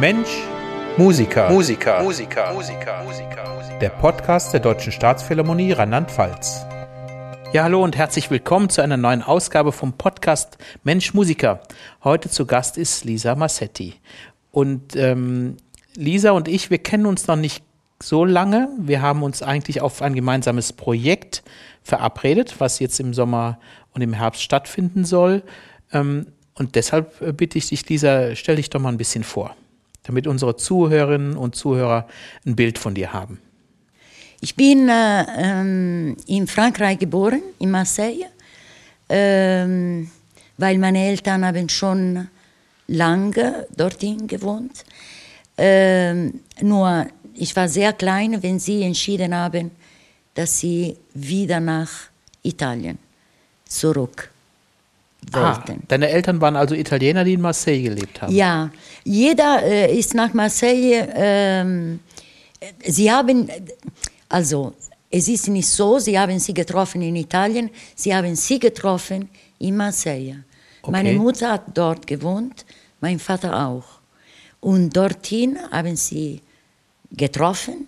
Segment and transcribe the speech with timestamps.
[0.00, 0.42] Mensch,
[0.96, 1.48] Musiker.
[1.50, 2.02] Musiker.
[2.02, 2.52] Musiker.
[2.52, 3.04] Musiker.
[3.04, 3.78] Musiker.
[3.80, 6.66] Der Podcast der Deutschen Staatsphilharmonie Rheinland-Pfalz.
[7.52, 11.60] Ja, hallo und herzlich willkommen zu einer neuen Ausgabe vom Podcast Mensch Musiker.
[12.02, 13.94] Heute zu Gast ist Lisa Massetti.
[14.50, 15.58] Und ähm,
[15.94, 17.62] Lisa und ich, wir kennen uns noch nicht
[18.02, 18.68] so lange.
[18.78, 21.44] Wir haben uns eigentlich auf ein gemeinsames Projekt
[21.84, 23.60] verabredet, was jetzt im Sommer
[23.92, 25.44] und im Herbst stattfinden soll.
[25.92, 29.54] Ähm, und deshalb äh, bitte ich dich, Lisa, stell dich doch mal ein bisschen vor,
[30.04, 32.06] damit unsere Zuhörerinnen und Zuhörer
[32.46, 33.40] ein Bild von dir haben.
[34.40, 38.26] Ich bin äh, ähm, in Frankreich geboren, in Marseille,
[39.08, 40.10] ähm,
[40.58, 42.28] weil meine Eltern haben schon
[42.86, 44.84] lange dorthin gewohnt.
[45.56, 49.70] Ähm, nur ich war sehr klein, wenn sie entschieden haben,
[50.34, 51.90] dass sie wieder nach
[52.42, 52.98] Italien
[53.66, 54.33] zurück
[55.32, 58.34] Ah, deine Eltern waren also Italiener, die in Marseille gelebt haben?
[58.34, 58.70] Ja,
[59.04, 61.08] jeder äh, ist nach Marseille.
[61.14, 62.00] Ähm,
[62.84, 63.48] sie haben,
[64.28, 64.74] also
[65.10, 69.76] es ist nicht so, sie haben sie getroffen in Italien, sie haben sie getroffen in
[69.76, 70.36] Marseille.
[70.82, 70.90] Okay.
[70.90, 72.64] Meine Mutter hat dort gewohnt,
[73.00, 73.84] mein Vater auch.
[74.60, 76.40] Und dorthin haben sie
[77.12, 77.86] getroffen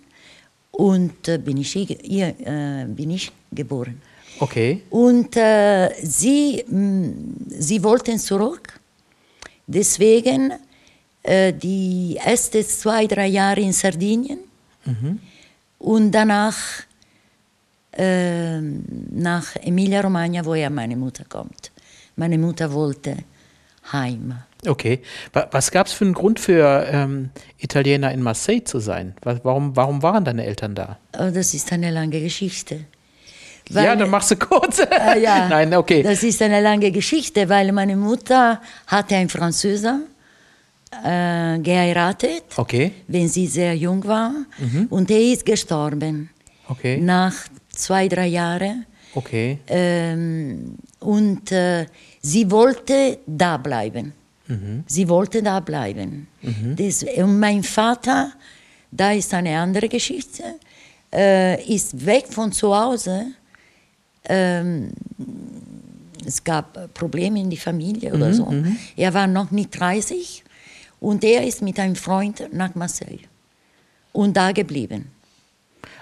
[0.71, 4.01] und äh, bin, ich hier, äh, bin ich geboren.
[4.39, 4.83] Okay.
[4.89, 7.09] Und äh, sie, mh,
[7.49, 8.79] sie wollten zurück.
[9.65, 10.53] Deswegen
[11.23, 14.39] äh, die ersten zwei, drei Jahre in Sardinien
[14.85, 15.19] mhm.
[15.79, 16.55] und danach
[17.91, 21.71] äh, nach Emilia-Romagna, woher meine Mutter kommt.
[22.15, 23.17] Meine Mutter wollte
[23.91, 24.35] heim.
[24.65, 25.01] Okay.
[25.51, 29.15] Was gab es für einen Grund für ähm, Italiener in Marseille zu sein?
[29.21, 30.97] Warum, warum waren deine Eltern da?
[31.13, 32.85] Oh, das ist eine lange Geschichte.
[33.69, 34.79] Weil, ja, dann machst du kurz.
[34.79, 36.03] Äh, ja, Nein, okay.
[36.03, 40.01] Das ist eine lange Geschichte, weil meine Mutter hatte einen Französer
[41.03, 42.91] äh, geheiratet, okay.
[43.07, 44.31] wenn sie sehr jung war.
[44.57, 44.87] Mhm.
[44.89, 46.29] Und er ist gestorben.
[46.67, 46.97] Okay.
[46.97, 47.33] Nach
[47.69, 48.85] zwei, drei Jahren.
[49.13, 49.59] Okay.
[49.67, 51.85] Ähm, und äh,
[52.21, 54.13] sie wollte da bleiben.
[54.47, 54.83] Mhm.
[54.87, 56.27] Sie wollte da bleiben.
[56.41, 56.75] Mhm.
[56.75, 58.31] Das, und mein Vater,
[58.91, 60.43] da ist eine andere Geschichte,
[61.13, 63.27] äh, ist weg von zu Hause
[64.27, 64.91] ähm,
[66.25, 68.45] es gab Probleme in die Familie oder mhm, so.
[68.45, 68.77] Mhm.
[68.95, 70.43] Er war noch nicht 30
[70.99, 73.19] und er ist mit einem Freund nach Marseille
[74.11, 75.11] und da geblieben.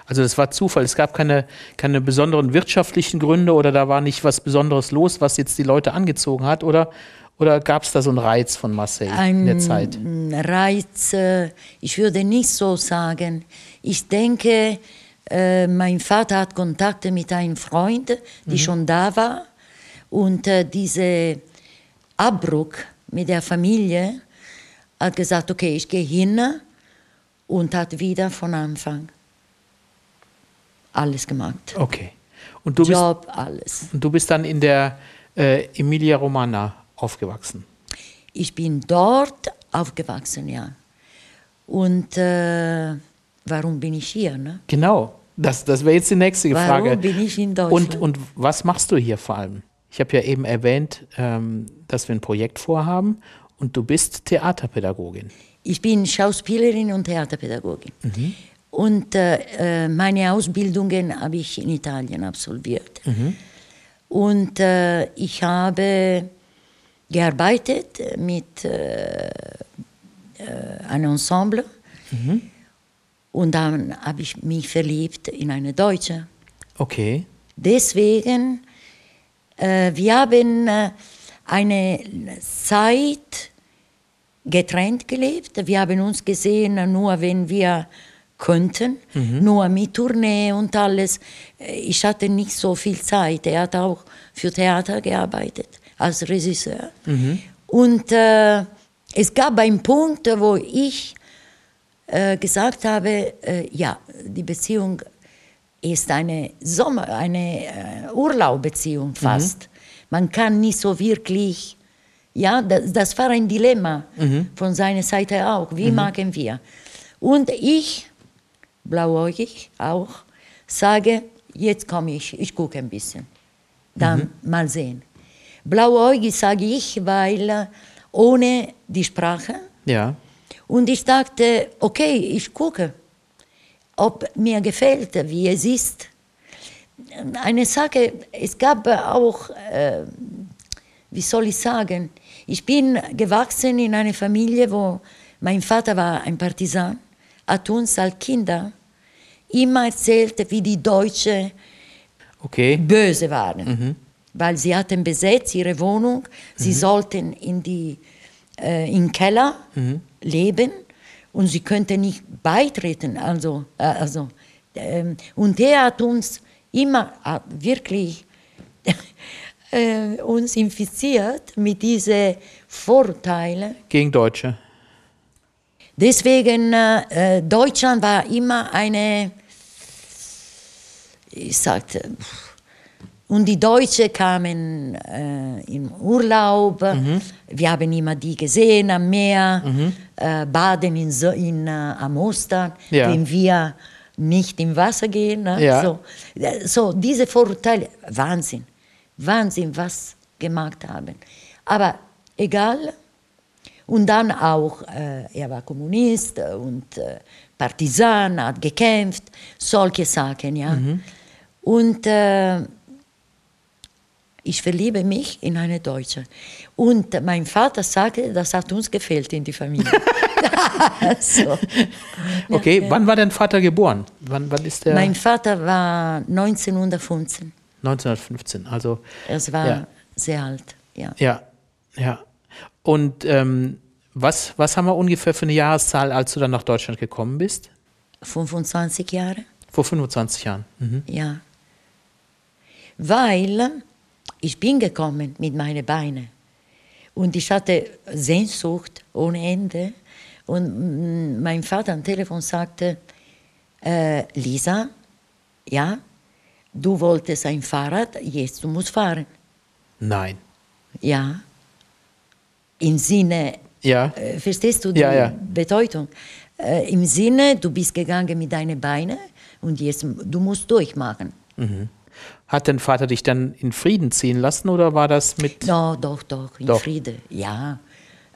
[0.06, 0.84] Also das war Zufall.
[0.84, 5.36] Es gab keine, keine besonderen wirtschaftlichen Gründe oder da war nicht was Besonderes los, was
[5.36, 6.90] jetzt die Leute angezogen hat oder,
[7.38, 9.98] oder gab es da so einen Reiz von Marseille Ein in der Zeit?
[10.32, 11.50] Reiz, äh,
[11.80, 13.44] ich würde nicht so sagen.
[13.82, 14.78] Ich denke,
[15.30, 18.58] äh, mein Vater hat Kontakte mit einem Freund, die mhm.
[18.58, 19.46] schon da war.
[20.10, 21.40] Und äh, dieser
[22.16, 22.74] Abbruch
[23.08, 24.20] mit der Familie
[24.98, 26.40] hat gesagt, okay, ich gehe hin
[27.46, 29.08] und hat wieder von Anfang
[30.92, 31.74] alles gemacht.
[31.76, 32.12] Okay.
[32.64, 33.88] Und du Job, bist, alles.
[33.92, 34.98] Und du bist dann in der
[35.36, 37.64] äh, Emilia Romana aufgewachsen?
[38.32, 40.72] Ich bin dort aufgewachsen, ja.
[41.66, 42.94] Und äh,
[43.46, 44.36] warum bin ich hier?
[44.38, 44.60] Ne?
[44.66, 46.90] Genau, das, das wäre jetzt die nächste warum Frage.
[46.90, 47.96] Warum bin ich in Deutschland?
[47.96, 49.62] Und, und was machst du hier vor allem?
[49.90, 53.18] Ich habe ja eben erwähnt, ähm, dass wir ein Projekt vorhaben
[53.58, 55.30] und du bist Theaterpädagogin.
[55.62, 57.92] Ich bin Schauspielerin und Theaterpädagogin.
[58.02, 58.34] Mhm.
[58.70, 63.00] Und äh, äh meine Ausbildungen habe ich in Italien absolviert.
[63.04, 63.36] Mhm.
[64.08, 66.28] Und äh, ich habe
[67.10, 69.30] gearbeitet mit äh, äh
[70.88, 71.64] einem Ensemble.
[72.10, 72.42] Mhm.
[73.36, 76.26] Und dann habe ich mich verliebt in eine Deutsche.
[76.78, 77.26] Okay.
[77.54, 78.62] Deswegen,
[79.58, 80.90] äh, wir haben äh,
[81.44, 82.00] eine
[82.40, 83.50] Zeit
[84.42, 85.66] getrennt gelebt.
[85.66, 87.86] Wir haben uns gesehen, nur wenn wir
[88.38, 89.44] könnten, mhm.
[89.44, 91.20] nur mit Tournee und alles.
[91.58, 93.46] Ich hatte nicht so viel Zeit.
[93.46, 94.02] Er hat auch
[94.32, 96.88] für Theater gearbeitet als Regisseur.
[97.04, 97.42] Mhm.
[97.66, 98.64] Und äh,
[99.12, 101.14] es gab einen Punkt, wo ich
[102.06, 105.02] äh, gesagt habe, äh, ja, die Beziehung
[105.80, 109.14] ist eine Sommer, eine äh, Urlaubbeziehung mhm.
[109.14, 109.62] fast.
[109.62, 109.76] Mhm.
[110.10, 111.76] Man kann nicht so wirklich,
[112.32, 114.50] ja, das, das war ein Dilemma mhm.
[114.54, 115.74] von seiner Seite auch.
[115.74, 115.96] Wie mhm.
[115.96, 116.60] machen wir?
[117.18, 118.08] Und ich,
[118.84, 120.10] blauäugig auch,
[120.66, 121.22] sage,
[121.54, 123.26] jetzt komme ich, ich gucke ein bisschen.
[123.94, 124.50] Dann mhm.
[124.50, 125.02] mal sehen.
[125.64, 127.66] Blauäugig sage ich, weil äh,
[128.12, 129.54] ohne die Sprache,
[129.84, 130.14] ja
[130.66, 132.92] und ich dachte, okay, ich gucke,
[133.96, 136.08] ob mir gefällt, wie es ist.
[137.42, 140.04] Eine Sache, es gab auch, äh,
[141.10, 142.10] wie soll ich sagen,
[142.46, 145.00] ich bin gewachsen in einer Familie, wo
[145.40, 146.98] Mein Vater war ein Partisan,
[147.46, 148.72] hat uns als Kinder
[149.50, 151.52] immer erzählt, wie die Deutschen
[152.42, 152.76] okay.
[152.76, 153.64] böse waren.
[153.64, 153.96] Mhm.
[154.32, 156.26] Weil sie hatten besetzt ihre Wohnung,
[156.56, 156.74] sie mhm.
[156.74, 157.98] sollten in die
[158.56, 160.00] äh, Keller mhm.
[160.26, 160.70] Leben
[161.32, 163.16] und sie könnten nicht beitreten.
[163.16, 164.28] Also, äh, also,
[164.74, 166.40] ähm, und er hat uns
[166.72, 168.24] immer äh, wirklich
[169.70, 172.36] äh, uns infiziert mit diesen
[172.66, 173.76] Vorurteilen.
[173.88, 174.56] Gegen Deutsche.
[175.96, 179.30] Deswegen, äh, Deutschland war immer eine,
[181.30, 182.10] ich sagte,
[183.28, 186.82] und die Deutschen kamen äh, im Urlaub.
[186.82, 187.20] Mhm.
[187.48, 189.92] Wir haben immer die gesehen am Meer, mhm.
[190.16, 193.10] Äh, baden in, in, äh, am Ostern, ja.
[193.10, 193.74] wenn wir
[194.16, 195.42] nicht im Wasser gehen.
[195.42, 195.62] Ne?
[195.62, 195.82] Ja.
[195.82, 195.98] So,
[196.34, 198.64] äh, so, diese Vorurteile, Wahnsinn.
[199.18, 201.14] Wahnsinn, was gemacht haben.
[201.64, 201.96] Aber
[202.36, 202.92] egal.
[203.86, 207.20] Und dann auch, äh, er war Kommunist und äh,
[207.56, 209.24] Partisan, hat gekämpft,
[209.58, 210.70] solche Sachen, ja.
[210.72, 211.02] Mhm.
[211.62, 212.62] Und äh,
[214.46, 216.24] ich verliebe mich in eine Deutsche.
[216.76, 219.90] Und mein Vater sagte, das hat uns gefehlt in die Familie.
[221.20, 221.58] so.
[222.48, 222.90] Okay, ja.
[222.90, 224.04] wann war dein Vater geboren?
[224.20, 224.94] Wann, wann ist der?
[224.94, 227.52] Mein Vater war 1915.
[227.82, 229.00] 1915, also.
[229.28, 229.86] Es war ja.
[230.14, 231.14] sehr alt, ja.
[231.18, 231.42] Ja,
[231.96, 232.20] ja.
[232.82, 233.78] Und ähm,
[234.14, 237.70] was, was haben wir ungefähr für eine Jahreszahl, als du dann nach Deutschland gekommen bist?
[238.22, 239.44] 25 Jahre.
[239.70, 240.64] Vor 25 Jahren.
[240.78, 241.02] Mhm.
[241.06, 241.36] Ja.
[242.98, 243.82] Weil
[244.46, 246.28] ich bin gekommen mit meinen Beinen
[247.14, 249.92] und ich hatte Sehnsucht ohne Ende.
[250.46, 252.98] Und mein Vater am Telefon sagte,
[253.84, 254.88] äh, Lisa,
[255.68, 255.98] ja,
[256.72, 259.26] du wolltest ein Fahrrad, jetzt du musst fahren.
[259.98, 260.38] Nein.
[261.00, 261.40] Ja.
[262.78, 264.12] Im Sinne, ja.
[264.14, 265.32] Äh, verstehst du die ja, ja.
[265.54, 266.06] Bedeutung?
[266.56, 269.18] Äh, Im Sinne, du bist gegangen mit deinen Beinen
[269.60, 271.32] und jetzt du musst durchmachen.
[271.56, 271.88] Mhm.
[272.48, 275.66] Hat dein Vater dich dann in Frieden ziehen lassen oder war das mit.
[275.66, 276.80] No, doch, doch, in doch.
[276.80, 277.80] Frieden, ja.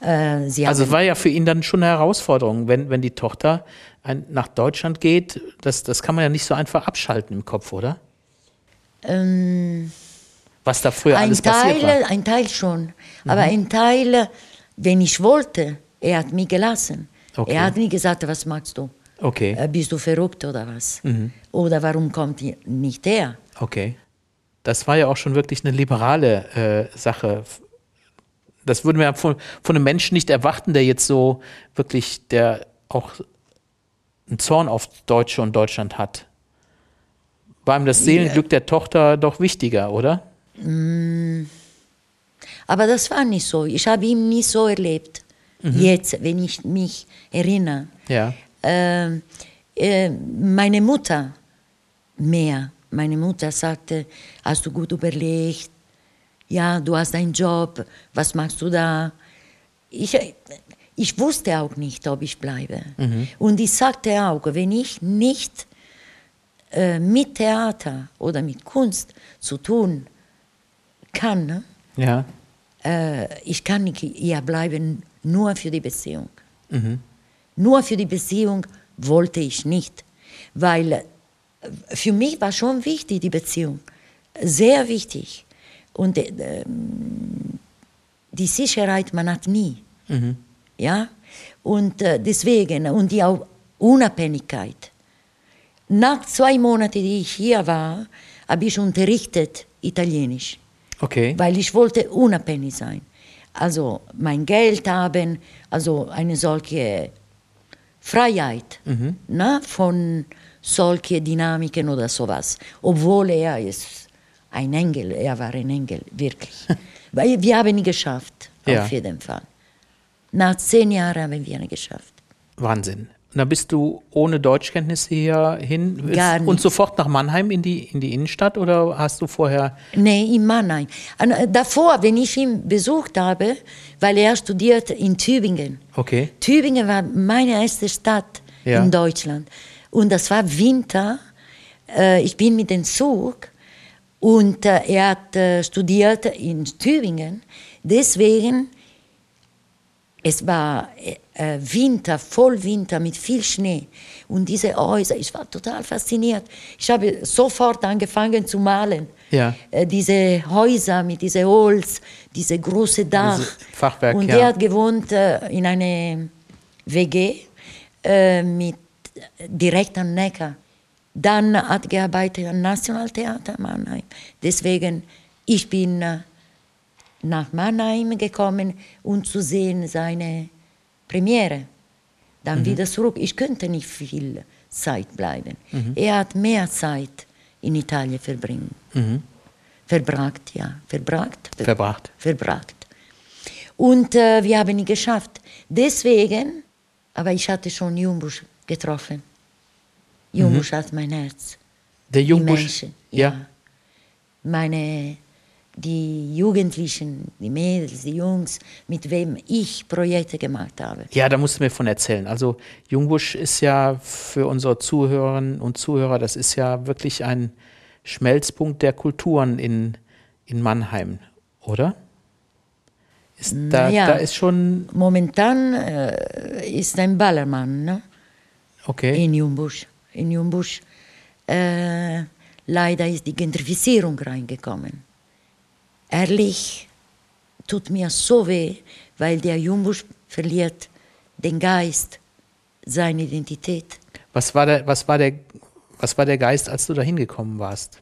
[0.01, 3.65] Äh, also es war ja für ihn dann schon eine Herausforderung, wenn, wenn die Tochter
[4.03, 5.41] ein, nach Deutschland geht.
[5.61, 7.99] Das, das kann man ja nicht so einfach abschalten im Kopf, oder?
[9.03, 9.91] Ähm,
[10.63, 12.11] Was da früher ein alles Teil, passiert war.
[12.11, 12.93] Ein Teil schon,
[13.25, 13.49] aber mhm.
[13.49, 14.29] ein Teil,
[14.77, 17.07] wenn ich wollte, er hat mich gelassen.
[17.35, 17.53] Okay.
[17.53, 18.89] Er hat nie gesagt, was magst du?
[19.19, 19.55] Okay.
[19.57, 20.99] Äh, bist du verrückt oder was?
[21.03, 21.31] Mhm.
[21.51, 23.37] Oder warum kommt nicht er?
[23.59, 23.95] Okay.
[24.63, 27.43] Das war ja auch schon wirklich eine liberale äh, Sache.
[28.65, 31.41] Das würden wir von, von einem Menschen nicht erwarten, der jetzt so
[31.75, 33.13] wirklich, der auch
[34.29, 36.27] einen Zorn auf Deutsche und Deutschland hat.
[37.65, 40.23] War ihm das Seelenglück der Tochter doch wichtiger, oder?
[40.55, 41.43] Mm.
[42.67, 43.65] Aber das war nicht so.
[43.65, 45.23] Ich habe ihn nie so erlebt.
[45.61, 45.79] Mhm.
[45.79, 47.87] Jetzt, wenn ich mich erinnere.
[48.07, 48.33] Ja.
[48.63, 49.17] Äh,
[49.75, 51.33] äh, meine Mutter
[52.17, 52.71] mehr.
[52.91, 54.05] Meine Mutter sagte,
[54.43, 55.71] hast du gut überlegt?
[56.47, 59.11] Ja, du hast einen Job, was machst du da?
[59.89, 60.17] Ich,
[60.95, 62.81] ich wusste auch nicht, ob ich bleibe.
[62.97, 63.27] Mhm.
[63.39, 65.65] Und ich sagte auch, wenn ich nicht
[66.71, 70.07] äh, mit Theater oder mit Kunst zu tun
[71.13, 71.63] kann, ne?
[71.95, 72.25] ja.
[72.83, 76.29] äh, ich kann nicht hier bleiben, nur für die Beziehung.
[76.69, 76.99] Mhm.
[77.55, 78.65] Nur für die Beziehung
[78.97, 80.03] wollte ich nicht,
[80.53, 81.05] weil
[81.87, 83.79] für mich war schon wichtig die Beziehung,
[84.41, 85.45] sehr wichtig.
[85.93, 86.63] Und äh,
[88.31, 89.77] die Sicherheit man hat nie,
[90.07, 90.37] mhm.
[90.77, 91.09] ja.
[91.63, 93.45] Und äh, deswegen und die auch
[93.77, 94.91] Unabhängigkeit.
[95.89, 98.05] Nach zwei Monaten, die ich hier war,
[98.47, 100.59] habe ich unterrichtet Italienisch,
[101.01, 101.33] okay.
[101.37, 103.01] weil ich wollte unabhängig sein.
[103.53, 105.39] Also mein Geld haben,
[105.69, 107.09] also eine solche
[107.99, 109.17] Freiheit mhm.
[109.27, 110.25] na, von
[110.61, 112.57] solchen Dynamiken oder sowas.
[112.81, 114.07] Obwohl er ist
[114.51, 116.67] ein Engel, er war ein Engel, wirklich.
[117.11, 118.83] Weil wir haben ihn geschafft, ja.
[118.83, 119.41] auf jeden Fall.
[120.31, 122.13] Nach zehn Jahren haben wir ihn geschafft.
[122.57, 123.09] Wahnsinn.
[123.33, 127.85] Und dann bist du ohne Deutschkenntnisse hier hin Gar und sofort nach Mannheim in die,
[127.85, 129.77] in die Innenstadt oder hast du vorher?
[129.95, 130.87] Nee, in Mannheim.
[131.17, 133.55] Äh, davor, wenn ich ihn besucht habe,
[134.01, 135.79] weil er studiert in Tübingen.
[135.95, 136.29] Okay.
[136.41, 138.83] Tübingen war meine erste Stadt ja.
[138.83, 139.47] in Deutschland.
[139.91, 141.19] Und das war Winter.
[141.95, 143.49] Äh, ich bin mit dem Zug
[144.19, 147.43] und äh, er hat studiert in Tübingen.
[147.83, 148.69] Deswegen
[150.23, 150.89] es war
[151.33, 153.87] äh, Winter, Vollwinter mit viel Schnee.
[154.27, 156.43] Und diese Häuser, ich war total fasziniert.
[156.77, 159.07] Ich habe sofort angefangen zu malen.
[159.31, 159.55] Ja.
[159.71, 162.01] Äh, diese Häuser mit diesem Holz,
[162.35, 163.37] diese große Dach.
[163.37, 164.37] Diese Fachwerk, Und ja.
[164.37, 166.27] er hat gewohnt äh, in einer
[166.85, 167.37] WG
[168.03, 168.75] äh, mit,
[169.47, 170.55] direkt am Neckar.
[171.13, 174.03] Dann hat gearbeitet am Nationaltheater Mannheim.
[174.41, 175.03] Deswegen,
[175.45, 176.19] ich bin äh,
[177.23, 180.49] nach Mannheim gekommen, um zu sehen seine
[181.07, 181.65] Premiere.
[182.43, 182.65] Dann mhm.
[182.65, 183.17] wieder zurück.
[183.19, 185.57] Ich könnte nicht viel Zeit bleiben.
[185.71, 185.93] Mhm.
[185.95, 187.27] Er hat mehr Zeit
[187.61, 188.73] in Italien verbringen.
[188.93, 189.23] Mhm.
[189.85, 190.79] Verbracht, ja.
[190.87, 191.49] Verbracht?
[191.57, 192.11] Ver Verbracht.
[192.17, 192.75] Verbracht.
[193.75, 195.41] Und äh, wir haben ihn geschafft.
[195.67, 196.63] Deswegen,
[197.13, 199.21] aber ich hatte schon Jungbusch getroffen.
[200.31, 200.75] Jungbusch mhm.
[200.77, 201.57] hat mein Herz.
[202.09, 202.83] Der Jungbusch?
[203.11, 203.19] Ja.
[203.29, 203.45] ja.
[204.43, 205.17] Meine
[205.75, 211.05] die Jugendlichen, die Mädels, die Jungs, mit wem ich Projekte gemacht habe.
[211.11, 212.27] Ja, da musst du mir von erzählen.
[212.27, 212.57] Also
[212.89, 217.51] Jungbusch ist ja für unsere Zuhörerinnen und Zuhörer, das ist ja wirklich ein
[218.03, 219.97] Schmelzpunkt der Kulturen in,
[220.45, 221.19] in Mannheim,
[221.61, 221.95] oder?
[223.37, 224.87] Ist da, ja, da ist schon.
[224.93, 228.01] Momentan äh, ist ein Ballermann ne?
[228.85, 229.23] Okay.
[229.23, 229.87] in Jungbusch.
[230.13, 230.81] In Jungbusch.
[231.47, 232.23] Äh,
[232.67, 235.03] leider ist die Gentrifizierung reingekommen.
[236.09, 236.87] Ehrlich,
[237.67, 238.75] tut mir so weh,
[239.17, 240.89] weil der Jungbusch verliert
[241.37, 242.19] den Geist,
[242.85, 243.99] seine Identität.
[244.33, 245.33] Was war der, was war der,
[245.99, 248.01] was war der Geist, als du da hingekommen warst?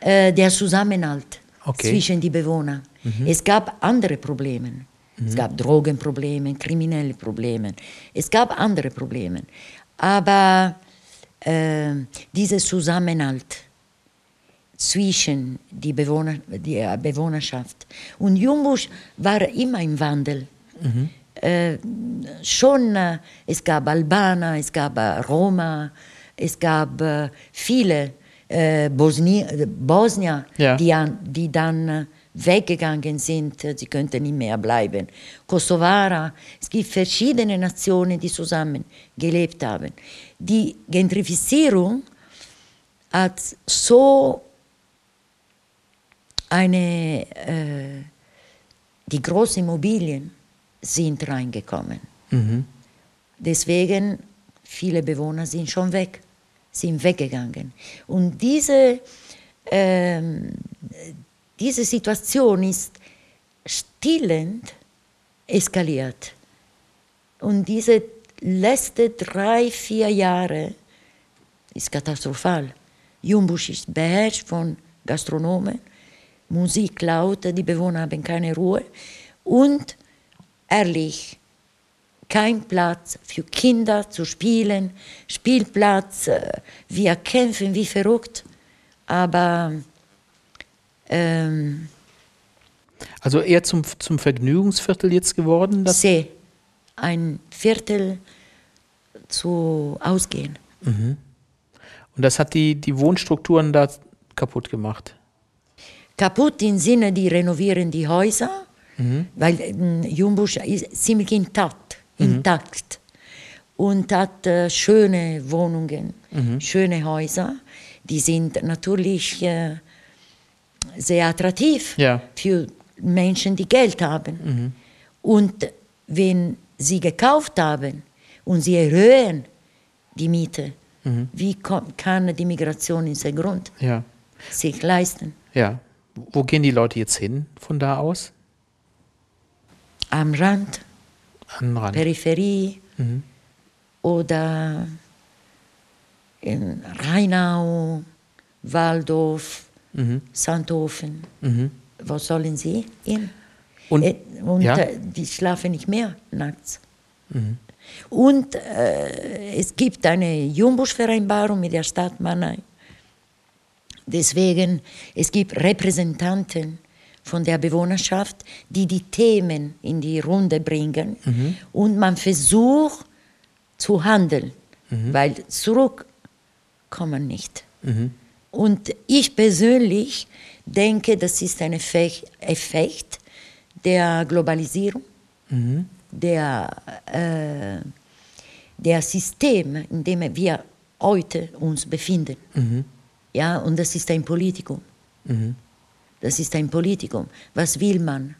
[0.00, 1.90] Äh, der Zusammenhalt okay.
[1.90, 2.82] zwischen den Bewohnern.
[3.02, 3.26] Mhm.
[3.26, 4.86] Es gab andere Probleme.
[5.16, 5.26] Mhm.
[5.26, 7.72] Es gab Drogenprobleme, kriminelle Probleme.
[8.12, 9.42] Es gab andere Probleme.
[9.96, 10.74] Aber
[11.40, 11.92] äh,
[12.32, 13.66] dieser Zusammenhalt
[14.76, 17.86] zwischen die, Bewohner, die äh, Bewohnerschaft.
[18.18, 20.46] Und Jungbusch war immer im Wandel.
[20.80, 21.08] Mhm.
[21.34, 21.78] Äh,
[22.42, 25.90] schon, äh, es gab Albaner, es gab äh, Roma,
[26.36, 28.12] es gab äh, viele
[28.48, 30.76] äh, Bosni Bosnier, ja.
[30.76, 35.08] die, die, dann weggegangen sind, sie könnten nicht mehr bleiben.
[35.46, 38.84] Kosovara, es gibt verschiedene Nationen, die zusammen
[39.16, 39.92] gelebt haben.
[40.38, 42.02] Die Gentrifizierung
[43.12, 44.42] hat so
[46.50, 48.02] eine, äh,
[49.06, 50.30] die großen Immobilien
[50.82, 52.00] sind reingekommen.
[52.30, 52.64] Mhm.
[53.38, 54.18] Deswegen,
[54.62, 56.20] viele Bewohner sind schon weg,
[56.70, 57.72] sind weggegangen.
[58.06, 59.00] Und diese,
[59.64, 60.20] äh,
[61.58, 62.92] diese Situation ist
[63.64, 64.74] stillend
[65.46, 66.32] eskaliert.
[67.40, 68.02] Und diese
[68.40, 70.74] letzten drei, vier Jahre
[71.74, 72.74] ist katastrophal.
[73.22, 75.80] Jumbusch ist beherrscht von Gastronomen,
[76.48, 78.84] Musik laut, die Bewohner haben keine Ruhe
[79.44, 79.96] und
[80.68, 81.38] ehrlich,
[82.28, 84.90] kein Platz für Kinder zu spielen,
[85.28, 88.44] Spielplatz, äh, wir kämpfen wie verrückt,
[89.06, 89.72] aber
[91.08, 91.88] ähm,
[93.20, 95.84] also eher zum, zum Vergnügungsviertel jetzt geworden?
[95.84, 96.28] Das See,
[96.96, 98.18] ein Viertel
[99.28, 100.58] zu ausgehen.
[100.80, 101.16] Mhm.
[102.16, 103.88] Und das hat die, die Wohnstrukturen da
[104.34, 105.14] kaputt gemacht?
[106.16, 109.26] kaputt im Sinne, die renovieren die Häuser, mhm.
[109.36, 112.36] weil äh, Jumbusch ist ziemlich intakt, mhm.
[112.36, 113.00] intakt
[113.76, 116.60] und hat äh, schöne Wohnungen, mhm.
[116.60, 117.56] schöne Häuser.
[118.04, 119.76] Die sind natürlich äh,
[120.98, 122.20] sehr attraktiv ja.
[122.34, 122.66] für
[123.00, 124.38] Menschen, die Geld haben.
[124.42, 124.72] Mhm.
[125.22, 125.72] Und
[126.06, 128.02] wenn sie gekauft haben
[128.44, 129.44] und sie erhöhen
[130.14, 130.72] die Miete,
[131.04, 131.28] mhm.
[131.32, 134.02] wie kann die Migration in seinem Grund ja.
[134.50, 135.34] sich leisten?
[135.54, 135.78] Ja.
[136.32, 138.32] Wo gehen die Leute jetzt hin von da aus?
[140.10, 140.80] Am Rand,
[141.58, 141.94] Am Rand.
[141.94, 143.22] Peripherie mhm.
[144.02, 144.86] oder
[146.40, 148.02] in Rheinau,
[148.62, 149.65] Waldorf,
[149.96, 150.22] mhm.
[150.32, 151.22] Sandhofen.
[151.40, 151.70] Mhm.
[152.04, 153.30] Wo sollen sie hin?
[153.88, 154.76] Und, äh, und ja?
[154.76, 156.80] äh, die schlafen nicht mehr nachts.
[157.30, 157.58] Mhm.
[158.10, 162.62] Und äh, es gibt eine Jumbusch-Vereinbarung mit der Stadt Mannheim
[164.06, 164.82] Deswegen,
[165.14, 166.78] es gibt Repräsentanten
[167.24, 171.56] von der Bewohnerschaft, die die Themen in die Runde bringen mhm.
[171.72, 173.04] und man versucht
[173.76, 174.52] zu handeln,
[174.90, 175.12] mhm.
[175.12, 176.06] weil zurück
[176.98, 177.64] man nicht.
[177.82, 178.12] Mhm.
[178.56, 180.26] Und ich persönlich
[180.64, 183.18] denke, das ist ein Effekt
[183.84, 185.02] der Globalisierung,
[185.50, 185.86] mhm.
[186.10, 186.70] der,
[187.04, 187.86] äh,
[188.78, 190.64] der System, in dem wir
[191.02, 192.36] heute uns befinden.
[192.54, 192.84] Mhm.
[193.34, 194.80] Ja, und das ist ein Politikum.
[195.24, 195.54] Mhm.
[196.20, 197.26] Das ist ein Politikum.
[197.52, 198.34] Was will man?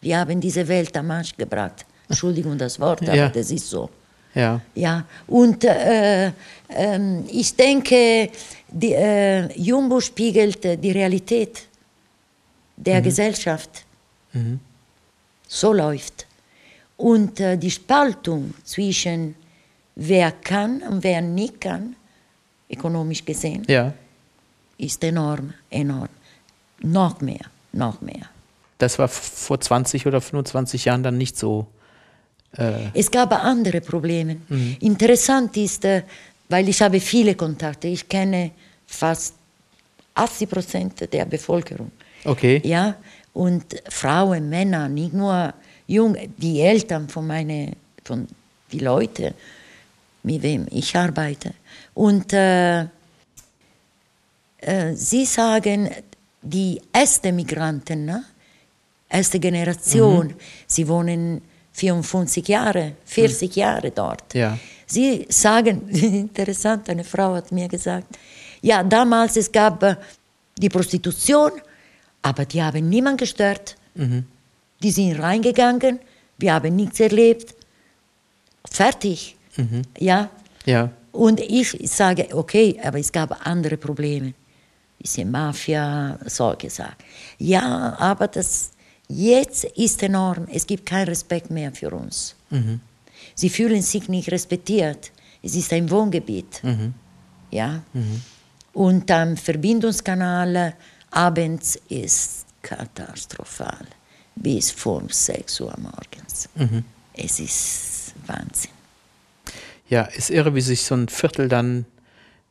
[0.00, 1.84] Wir haben diese Welt am Arsch gebracht.
[2.08, 3.28] Entschuldigung das Wort, aber ja.
[3.28, 3.90] das ist so.
[4.36, 4.60] Ja.
[4.74, 5.04] ja.
[5.26, 6.32] Und äh, äh,
[7.28, 8.30] ich denke,
[8.68, 11.66] die, äh, Jumbo spiegelt die Realität
[12.76, 13.04] der mhm.
[13.04, 13.84] Gesellschaft.
[14.32, 14.60] Mhm.
[15.48, 16.26] So läuft.
[16.98, 19.34] Und äh, die Spaltung zwischen
[19.94, 21.96] wer kann und wer nicht kann,
[22.70, 23.94] ökonomisch gesehen, ja.
[24.76, 26.08] ist enorm, enorm.
[26.80, 28.28] Noch mehr, noch mehr.
[28.78, 31.66] Das war vor 20 oder 25 Jahren dann nicht so.
[32.58, 34.36] Äh es gab andere Probleme.
[34.48, 34.76] Mhm.
[34.80, 36.02] Interessant ist, äh,
[36.48, 38.52] weil ich habe viele Kontakte, ich kenne
[38.86, 39.34] fast
[40.14, 41.90] 80 Prozent der Bevölkerung.
[42.24, 42.60] Okay.
[42.64, 42.96] Ja,
[43.34, 45.52] und Frauen, Männer, nicht nur
[45.86, 47.72] Junge, die Eltern von meine,
[48.02, 48.26] von
[48.72, 49.34] die Leute,
[50.22, 51.52] mit wem ich arbeite.
[51.94, 52.80] Und äh,
[54.58, 55.90] äh, sie sagen,
[56.42, 58.24] die ersten Migranten, ne?
[59.08, 60.34] erste Generation, mhm.
[60.66, 61.42] sie wohnen
[61.76, 63.60] 54 Jahre, 40 mhm.
[63.60, 64.34] Jahre dort.
[64.34, 64.58] Ja.
[64.86, 68.06] Sie sagen, interessant, eine Frau hat mir gesagt,
[68.62, 69.96] ja, damals es gab äh,
[70.56, 71.52] die Prostitution,
[72.22, 73.76] aber die haben niemand gestört.
[73.94, 74.24] Mhm.
[74.82, 75.98] Die sind reingegangen,
[76.38, 77.54] wir haben nichts erlebt.
[78.70, 79.36] Fertig.
[79.56, 79.82] Mhm.
[79.98, 80.30] Ja.
[80.64, 80.90] ja.
[81.12, 84.32] Und ich sage, okay, aber es gab andere Probleme.
[84.98, 86.96] Bisschen Mafia, solche Sachen.
[87.38, 88.70] Ja, aber das
[89.08, 90.46] jetzt ist enorm.
[90.52, 92.34] Es gibt keinen Respekt mehr für uns.
[92.50, 92.80] Mhm.
[93.34, 95.12] Sie fühlen sich nicht respektiert.
[95.42, 96.62] Es ist ein Wohngebiet.
[96.62, 96.94] Mhm.
[97.50, 97.82] Ja.
[97.92, 98.22] Mhm.
[98.72, 100.74] Und am Verbindungskanal
[101.10, 103.86] abends ist katastrophal
[104.34, 106.48] bis vor 6 Uhr morgens.
[106.54, 106.84] Mhm.
[107.14, 108.70] Es ist Wahnsinn.
[109.88, 111.86] Ja, ist irre, wie sich so ein Viertel dann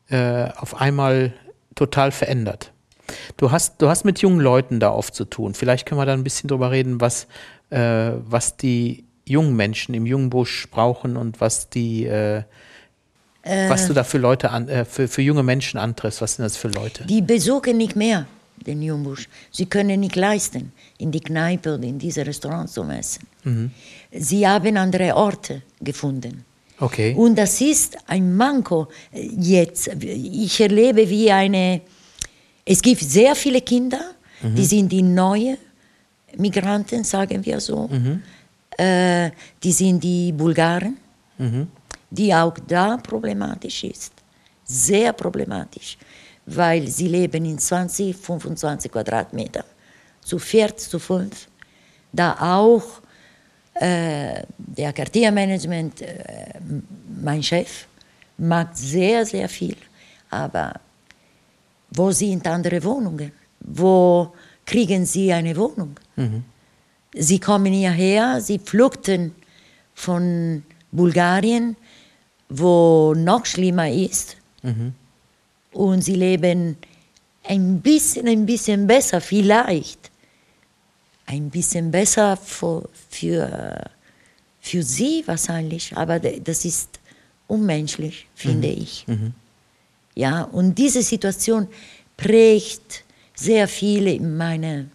[0.09, 1.33] äh, auf einmal
[1.75, 2.71] total verändert.
[3.38, 5.53] Du hast, du hast mit jungen Leuten da oft zu tun.
[5.53, 7.27] Vielleicht können wir da ein bisschen drüber reden, was,
[7.69, 12.43] äh, was die jungen Menschen im Jungbusch brauchen und was die, äh,
[13.41, 16.21] äh, was du da für Leute an, äh, für, für junge Menschen antriffst.
[16.21, 17.05] Was sind das für Leute?
[17.05, 18.25] Die besuchen nicht mehr
[18.65, 19.27] den Jungbusch.
[19.51, 23.27] Sie können nicht leisten, in die Kneipe oder in diese Restaurants zu essen.
[23.43, 23.71] Mhm.
[24.12, 26.45] Sie haben andere Orte gefunden.
[26.79, 27.13] Okay.
[27.15, 29.88] Und das ist ein Manko jetzt.
[30.03, 31.82] Ich erlebe wie eine,
[32.65, 34.01] es gibt sehr viele Kinder,
[34.41, 34.56] mhm.
[34.56, 35.58] die sind die neuen
[36.38, 37.88] Migranten, sagen wir so.
[37.88, 38.21] Mhm.
[38.78, 39.32] Äh,
[39.63, 40.97] die sind die Bulgaren,
[41.38, 41.67] mhm.
[42.10, 44.13] die auch da problematisch ist.
[44.65, 45.97] Sehr problematisch
[46.45, 49.65] weil sie leben in 20, 25 Quadratmeter,
[50.21, 51.47] zu viert, zu fünf.
[52.12, 53.01] Da auch
[53.73, 56.60] äh, der Quartiermanagement, äh,
[57.21, 57.88] mein Chef,
[58.38, 59.78] macht sehr, sehr viel.
[60.30, 60.73] Aber
[61.95, 63.31] wo sind andere Wohnungen?
[63.60, 64.34] Wo
[64.65, 65.99] kriegen sie eine Wohnung?
[66.15, 66.43] Mhm.
[67.13, 69.34] Sie kommen hierher, sie flüchten
[69.93, 71.77] von Bulgarien,
[72.49, 74.38] wo noch schlimmer ist.
[74.62, 74.93] Mhm
[75.75, 76.77] und sie leben
[77.43, 80.10] ein bisschen, ein bisschen besser, vielleicht.
[81.25, 83.89] Ein bisschen besser für, für,
[84.62, 86.99] für sie wahrscheinlich, aber das ist
[87.47, 88.73] unmenschlich, finde mhm.
[88.73, 89.08] ich.
[89.08, 89.34] Mhm.
[90.15, 91.67] Ja, und diese Situation
[92.17, 93.04] prägt
[93.36, 94.88] sehr viel in meine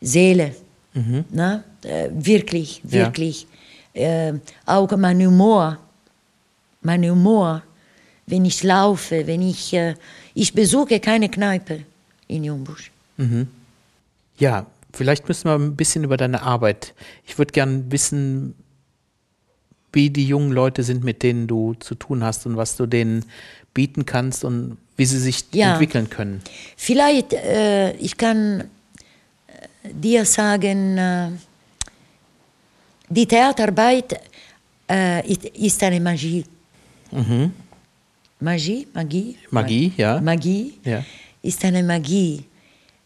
[0.00, 0.54] Seele.
[0.94, 1.24] Mhm.
[1.30, 1.64] Ne?
[1.82, 3.46] Äh, wirklich, wirklich.
[3.92, 4.28] Ja.
[4.28, 5.78] Äh, auch mein Humor.
[6.82, 7.62] Mein Humor
[8.30, 9.94] wenn ich laufe, wenn ich, äh,
[10.34, 11.82] ich besuche keine Kneipe
[12.28, 12.90] in Jungbusch.
[13.16, 13.48] Mhm.
[14.38, 16.94] Ja, vielleicht müssen wir ein bisschen über deine Arbeit.
[17.26, 18.54] Ich würde gerne wissen,
[19.92, 23.24] wie die jungen Leute sind, mit denen du zu tun hast und was du denen
[23.74, 25.72] bieten kannst und wie sie sich ja.
[25.72, 26.42] entwickeln können.
[26.76, 28.64] Vielleicht, äh, ich kann äh,
[29.92, 31.30] dir sagen, äh,
[33.08, 34.20] die Theaterarbeit
[34.88, 36.44] äh, ist, eine Magie.
[37.10, 37.52] Mhm.
[38.40, 39.36] Magie, Magie.
[39.50, 40.20] Magie, ja.
[40.20, 41.04] Magie ja.
[41.42, 42.44] ist eine Magie,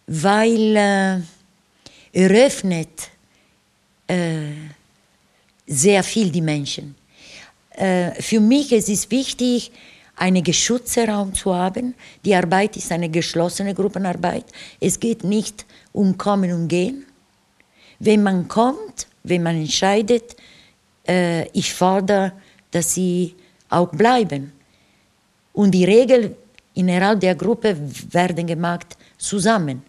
[0.07, 1.20] weil äh,
[2.12, 3.11] eröffnet
[4.07, 4.50] äh,
[5.66, 6.94] sehr viel die Menschen.
[7.70, 9.72] Äh, für mich ist es wichtig,
[10.16, 11.94] einen geschützten Raum zu haben.
[12.24, 14.44] Die Arbeit ist eine geschlossene Gruppenarbeit.
[14.81, 17.05] Es geht nicht um Kommen und Gehen.
[17.98, 20.37] Wenn man kommt, wenn man entscheidet,
[21.07, 22.33] äh, ich fordere,
[22.70, 23.35] dass sie
[23.68, 24.53] auch bleiben.
[25.53, 26.35] Und die Regeln
[26.74, 27.77] innerhalb der Gruppe
[28.11, 29.83] werden gemacht zusammen.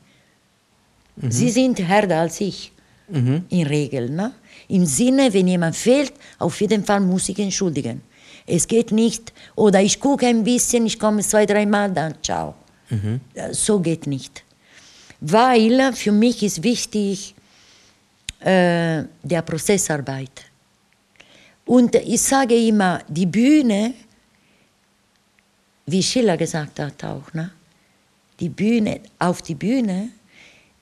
[1.15, 1.31] Mhm.
[1.31, 2.71] Sie sind härter als ich
[3.07, 3.45] mhm.
[3.49, 4.15] in Regeln.
[4.15, 4.31] Ne?
[4.67, 8.01] Im Sinne, wenn jemand fehlt, auf jeden Fall muss ich entschuldigen.
[8.47, 12.53] Es geht nicht, oder ich gucke ein bisschen, ich komme zwei, dreimal, dann ciao.
[12.89, 13.19] Mhm.
[13.51, 14.43] So geht nicht.
[15.19, 17.34] Weil für mich ist wichtig
[18.39, 20.45] äh, der Prozessarbeit.
[21.65, 23.93] Und ich sage immer, die Bühne
[25.86, 27.51] wie Schiller gesagt hat auch, ne?
[28.39, 30.10] die Bühne, auf die Bühne,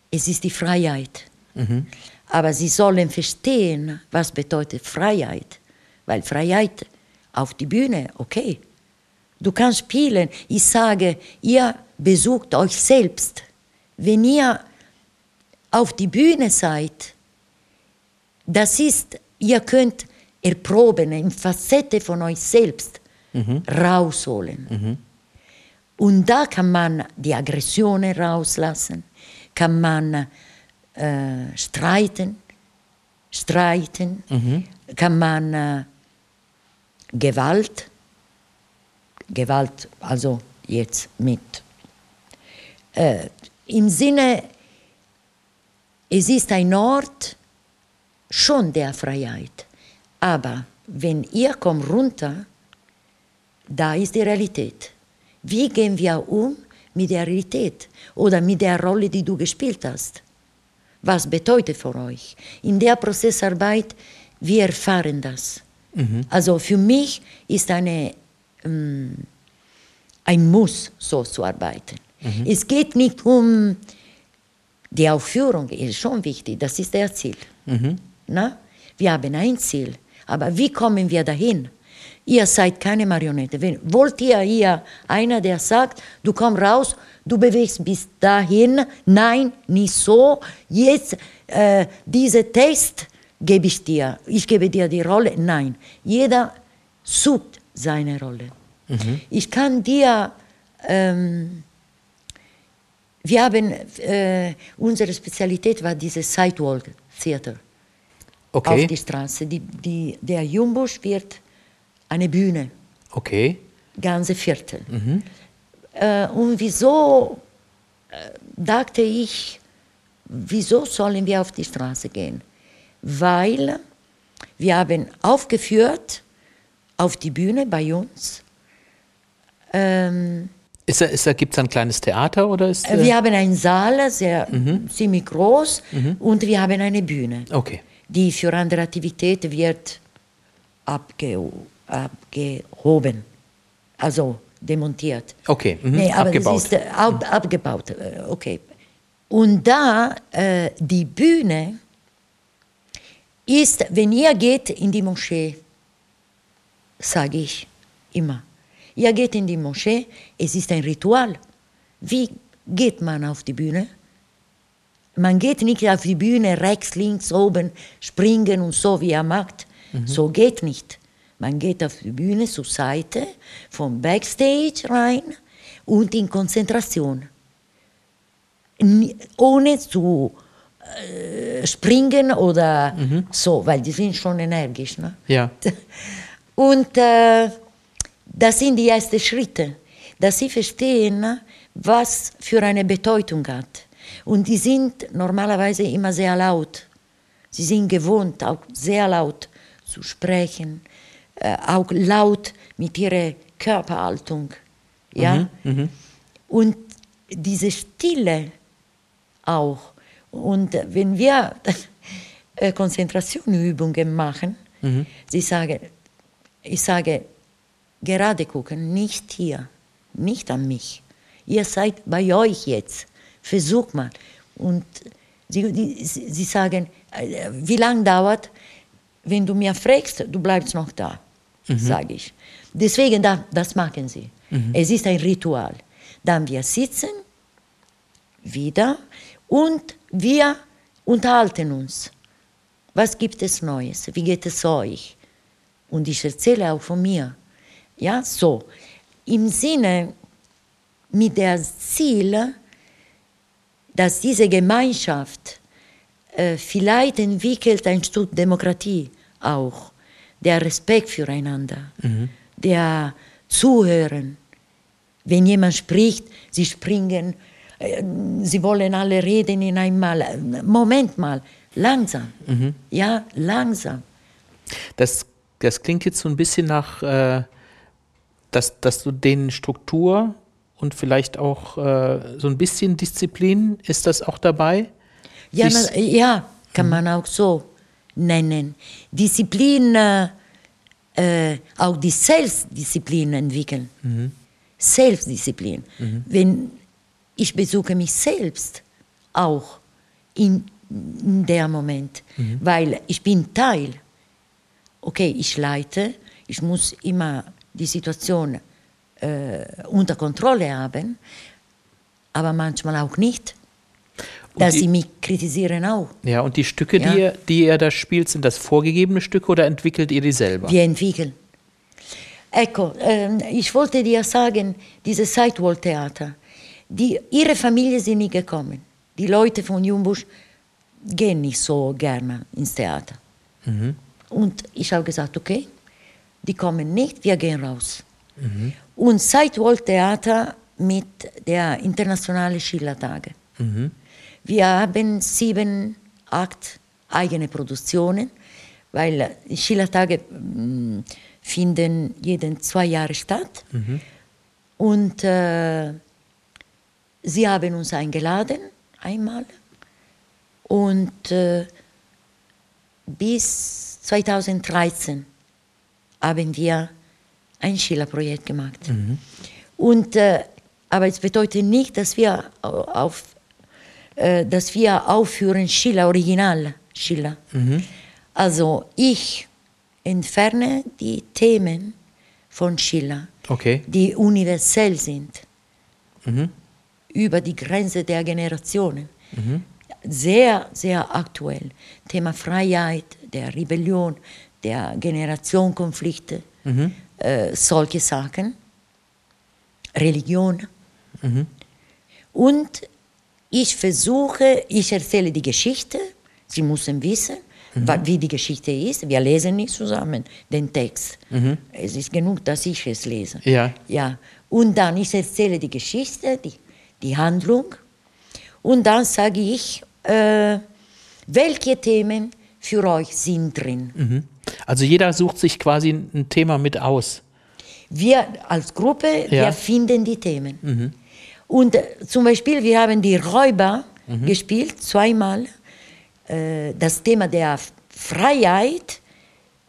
[0.10, 1.26] es ist die Freiheit.
[1.54, 1.86] Mhm.
[2.30, 5.60] Aber sie sollen verstehen, was bedeutet Freiheit.
[6.06, 6.86] Weil Freiheit
[7.34, 8.60] auf die Bühne, okay.
[9.40, 10.30] Du kannst spielen.
[10.48, 13.44] Ich sage, ihr besucht euch selbst.
[13.98, 14.60] Wenn ihr
[15.72, 17.14] auf die Bühne seid,
[18.46, 20.06] das ist, ihr könnt
[20.42, 23.02] erproben, in Facette von euch selbst
[23.34, 23.64] mhm.
[23.70, 24.68] rausholen.
[24.70, 24.98] Mhm.
[25.98, 29.04] Und da kann man die Aggressionen rauslassen,
[29.54, 30.28] kann man
[30.94, 32.38] äh, streiten,
[33.32, 34.64] streiten, mhm.
[34.96, 35.84] kann man äh,
[37.14, 37.90] Gewalt,
[39.30, 41.64] Gewalt, also jetzt mit,
[42.94, 43.30] äh,
[43.68, 44.44] im Sinne,
[46.10, 47.36] es ist ein Ort
[48.30, 49.66] schon der Freiheit,
[50.20, 52.46] aber wenn ihr kommt runter,
[53.68, 54.92] da ist die Realität.
[55.44, 56.56] Wie gehen wir um
[56.94, 60.22] mit der Realität oder mit der Rolle, die du gespielt hast?
[61.02, 62.36] Was bedeutet für euch?
[62.62, 63.96] In der Prozessarbeit,
[64.40, 65.63] wir erfahren das.
[65.94, 66.22] Mhm.
[66.30, 68.14] Also für mich ist eine,
[68.64, 69.18] ähm,
[70.26, 71.98] ein Muss, so zu arbeiten.
[72.22, 72.46] Mhm.
[72.48, 73.76] Es geht nicht um
[74.90, 77.36] die Aufführung, ist schon wichtig, das ist der Ziel.
[77.66, 77.98] Mhm.
[78.28, 78.58] Na?
[78.98, 79.96] Wir haben ein Ziel,
[80.28, 81.70] aber wie kommen wir dahin?
[82.26, 83.60] Ihr seid keine Marionette.
[83.60, 89.52] Wenn, wollt ihr hier einer, der sagt, du komm raus, du bewegst bis dahin, nein,
[89.68, 93.08] nicht so, jetzt äh, dieser Test
[93.44, 95.76] gebe ich dir, ich gebe dir die Rolle, nein.
[96.04, 96.54] Jeder
[97.04, 98.50] sucht seine Rolle.
[98.88, 99.22] Mhm.
[99.30, 100.32] Ich kann dir,
[100.88, 101.64] ähm,
[103.24, 107.56] wir haben, äh, unsere Spezialität war dieses Sidewalk Theater
[108.52, 108.84] okay.
[108.84, 109.46] auf die Straße.
[109.46, 111.40] Die, die, der Jumbusch wird
[112.10, 112.70] eine Bühne.
[113.12, 113.60] Okay.
[114.00, 114.82] Ganze Viertel.
[114.88, 115.24] Mhm.
[115.94, 117.40] Äh, und wieso
[118.10, 119.60] äh, dachte ich,
[120.26, 122.42] wieso sollen wir auf die Straße gehen?
[123.04, 123.80] Weil
[124.58, 126.24] wir haben aufgeführt
[126.98, 128.42] auf die Bühne bei uns.
[129.72, 130.50] Ähm,
[130.86, 133.56] ist da, ist da, Gibt es ein kleines Theater oder ist äh, Wir haben einen
[133.56, 134.90] Saal, sehr, mhm.
[134.90, 136.16] ziemlich groß, mhm.
[136.20, 137.82] und wir haben eine Bühne, okay.
[138.08, 140.00] die für andere Aktivitäten wird
[140.86, 143.24] abgehoben abgehoben,
[143.98, 145.36] also demontiert.
[145.48, 145.92] Okay, mhm.
[145.92, 146.58] nee, aber abgebaut.
[146.58, 148.60] ist, äh, ab, abgebaut, äh, okay.
[149.30, 151.80] Und da äh, die Bühne
[153.46, 155.58] ist, wenn ihr geht in die Moschee,
[157.00, 157.68] sage ich
[158.14, 158.44] immer,
[158.96, 161.38] ihr geht in die Moschee, es ist ein Ritual.
[162.02, 162.30] Wie
[162.68, 163.88] geht man auf die Bühne?
[165.16, 169.68] Man geht nicht auf die Bühne rechts, links, oben, springen und so, wie er macht.
[169.92, 170.08] Mhm.
[170.08, 171.00] So geht nicht.
[171.38, 173.28] Man geht auf die Bühne zur Seite,
[173.70, 175.24] vom Backstage rein
[175.86, 177.28] und in Konzentration.
[179.38, 180.34] Ohne zu
[181.66, 183.28] springen oder mhm.
[183.32, 184.98] so, weil die sind schon energisch.
[184.98, 185.16] Ne?
[185.28, 185.50] Ja.
[186.56, 187.50] Und äh,
[188.26, 189.76] das sind die ersten Schritte,
[190.20, 191.40] dass sie verstehen,
[191.74, 193.86] was für eine Bedeutung hat.
[194.26, 196.86] Und die sind normalerweise immer sehr laut.
[197.50, 199.50] Sie sind gewohnt, auch sehr laut
[199.86, 200.82] zu sprechen,
[201.36, 204.50] äh, auch laut mit ihrer Körperhaltung.
[205.14, 205.48] Ja?
[205.64, 205.88] Mhm, mh.
[206.48, 206.78] Und
[207.30, 208.52] diese Stille
[209.44, 209.93] auch.
[210.34, 211.56] Und wenn wir
[212.56, 215.06] äh, Konzentrationübungen machen, mhm.
[215.30, 215.80] sie sagen,
[216.62, 217.26] ich sage,
[218.02, 219.70] gerade gucken, nicht hier,
[220.14, 221.02] nicht an mich.
[221.46, 223.08] Ihr seid bei euch jetzt.
[223.42, 224.10] Versucht mal.
[224.56, 224.86] Und
[225.50, 228.50] sie, die, sie sagen, äh, wie lange dauert?
[229.24, 231.20] Wenn du mir fragst, du bleibst noch da
[231.68, 231.78] mhm.
[231.78, 232.34] sage ich.
[232.74, 234.30] Deswegen, da, das machen sie.
[234.50, 234.72] Mhm.
[234.74, 235.76] Es ist ein Ritual.
[236.24, 237.10] Dann wir sitzen
[238.44, 238.98] wieder
[239.48, 240.56] und wir
[241.06, 242.12] unterhalten uns.
[242.94, 244.08] Was gibt es Neues?
[244.14, 245.18] Wie geht es euch?
[245.90, 247.36] Und ich erzähle auch von mir.
[247.98, 248.64] Ja, so.
[249.26, 250.14] Im Sinne
[251.12, 252.54] mit dem Ziel,
[253.96, 255.60] dass diese Gemeinschaft
[256.36, 259.92] äh, vielleicht entwickelt ein Stück Demokratie auch
[260.40, 262.30] der Respekt füreinander, mhm.
[262.58, 263.16] der
[263.48, 264.38] Zuhören.
[265.26, 267.36] Wenn jemand spricht, sie springen,
[268.44, 270.38] sie wollen alle reden in einmal.
[270.64, 271.42] Moment mal,
[271.76, 272.32] langsam.
[272.48, 272.76] Mhm.
[272.90, 274.04] Ja, langsam.
[274.96, 275.26] Das,
[275.60, 277.44] das klingt jetzt so ein bisschen nach, äh,
[278.52, 280.36] dass, dass du den Struktur
[280.78, 284.90] und vielleicht auch äh, so ein bisschen Disziplin, ist das auch dabei?
[285.52, 286.90] Ja, na, ja kann mhm.
[286.90, 287.64] man auch so
[288.16, 288.76] nennen.
[289.12, 290.28] Disziplin, äh,
[291.16, 293.90] äh, auch die Selbstdisziplin entwickeln.
[294.02, 294.32] Mhm.
[294.78, 295.84] Selbstdisziplin.
[296.00, 296.24] Mhm.
[296.26, 296.72] Wenn
[297.36, 298.84] ich besuche mich selbst
[299.34, 299.80] auch
[300.36, 302.60] in in der Moment, mhm.
[302.62, 303.90] weil ich bin Teil.
[305.02, 306.14] Okay, ich leite,
[306.48, 307.44] ich muss immer
[307.74, 308.60] die Situation
[309.20, 311.18] äh, unter Kontrolle haben,
[312.32, 313.56] aber manchmal auch nicht.
[314.56, 316.10] dass die, sie mich kritisieren auch.
[316.22, 317.12] Ja, und die Stücke, ja.
[317.12, 320.70] die, ihr, die ihr da spielt, sind das vorgegebene Stücke oder entwickelt ihr die selber?
[320.70, 321.34] Wir entwickeln.
[322.52, 326.36] Ecco, äh, ich wollte dir sagen, dieses Sidewall-Theater,
[326.94, 328.82] die, ihre Familie sind nie gekommen.
[329.18, 330.26] Die Leute von Jungbusch
[331.04, 333.16] gehen nicht so gerne ins Theater.
[333.66, 333.96] Mhm.
[334.30, 335.68] Und ich habe gesagt, okay,
[336.44, 338.04] die kommen nicht, wir gehen raus.
[338.36, 338.74] Mhm.
[338.96, 341.08] Und Sidewall Theater mit
[341.48, 343.32] der Internationalen Schillertage.
[343.58, 343.92] Mhm.
[344.44, 345.96] Wir haben sieben,
[346.30, 346.80] acht
[347.10, 348.30] eigene Produktionen,
[348.92, 351.00] weil Schillertage mm,
[351.42, 353.64] finden jeden zwei Jahre statt.
[353.72, 354.02] Mhm.
[354.78, 355.94] Und äh,
[357.24, 358.60] sie haben uns eingeladen
[359.00, 359.46] einmal.
[360.64, 361.66] Und äh,
[363.06, 365.26] bis 2013
[366.22, 366.90] haben wir
[367.60, 368.88] ein Schillerprojekt gemacht.
[368.88, 369.18] Mhm.
[369.78, 370.44] Und, äh,
[370.90, 373.24] aber es bedeutet nicht, dass wir, auf,
[374.16, 377.38] äh, dass wir aufführen Schiller, Original Schiller.
[377.52, 377.84] Mhm.
[378.34, 379.48] Also ich
[380.04, 381.94] entferne die Themen
[382.50, 383.82] von Schiller, okay.
[383.88, 385.42] die universell sind,
[386.26, 386.50] mhm.
[387.14, 389.10] Über die Grenze der Generationen.
[389.32, 389.64] Mhm.
[390.04, 391.70] Sehr, sehr aktuell.
[392.08, 394.18] Thema Freiheit, der Rebellion,
[394.64, 396.94] der Generationenkonflikte, mhm.
[397.18, 398.56] äh, solche Sachen,
[399.96, 400.68] Religion.
[401.22, 401.48] Mhm.
[402.34, 402.82] Und
[403.50, 406.00] ich versuche, ich erzähle die Geschichte,
[406.48, 407.38] Sie müssen wissen,
[407.74, 407.88] mhm.
[408.04, 409.08] wie die Geschichte ist.
[409.08, 411.18] Wir lesen nicht zusammen den Text.
[411.30, 411.58] Mhm.
[411.72, 413.40] Es ist genug, dass ich es lese.
[413.44, 413.74] Ja.
[413.88, 414.18] Ja.
[414.50, 416.54] Und dann ich erzähle die Geschichte, die,
[417.04, 417.76] die Handlung.
[418.62, 420.58] Und dann sage ich, äh,
[421.28, 423.92] welche Themen für euch sind drin.
[423.94, 424.24] Mhm.
[424.66, 427.22] Also jeder sucht sich quasi ein Thema mit aus.
[427.90, 429.46] Wir als Gruppe, ja.
[429.46, 430.58] wir finden die Themen.
[430.62, 430.94] Mhm.
[431.48, 434.26] Und äh, zum Beispiel, wir haben die Räuber mhm.
[434.26, 435.46] gespielt, zweimal.
[436.28, 439.02] Äh, das Thema der Freiheit,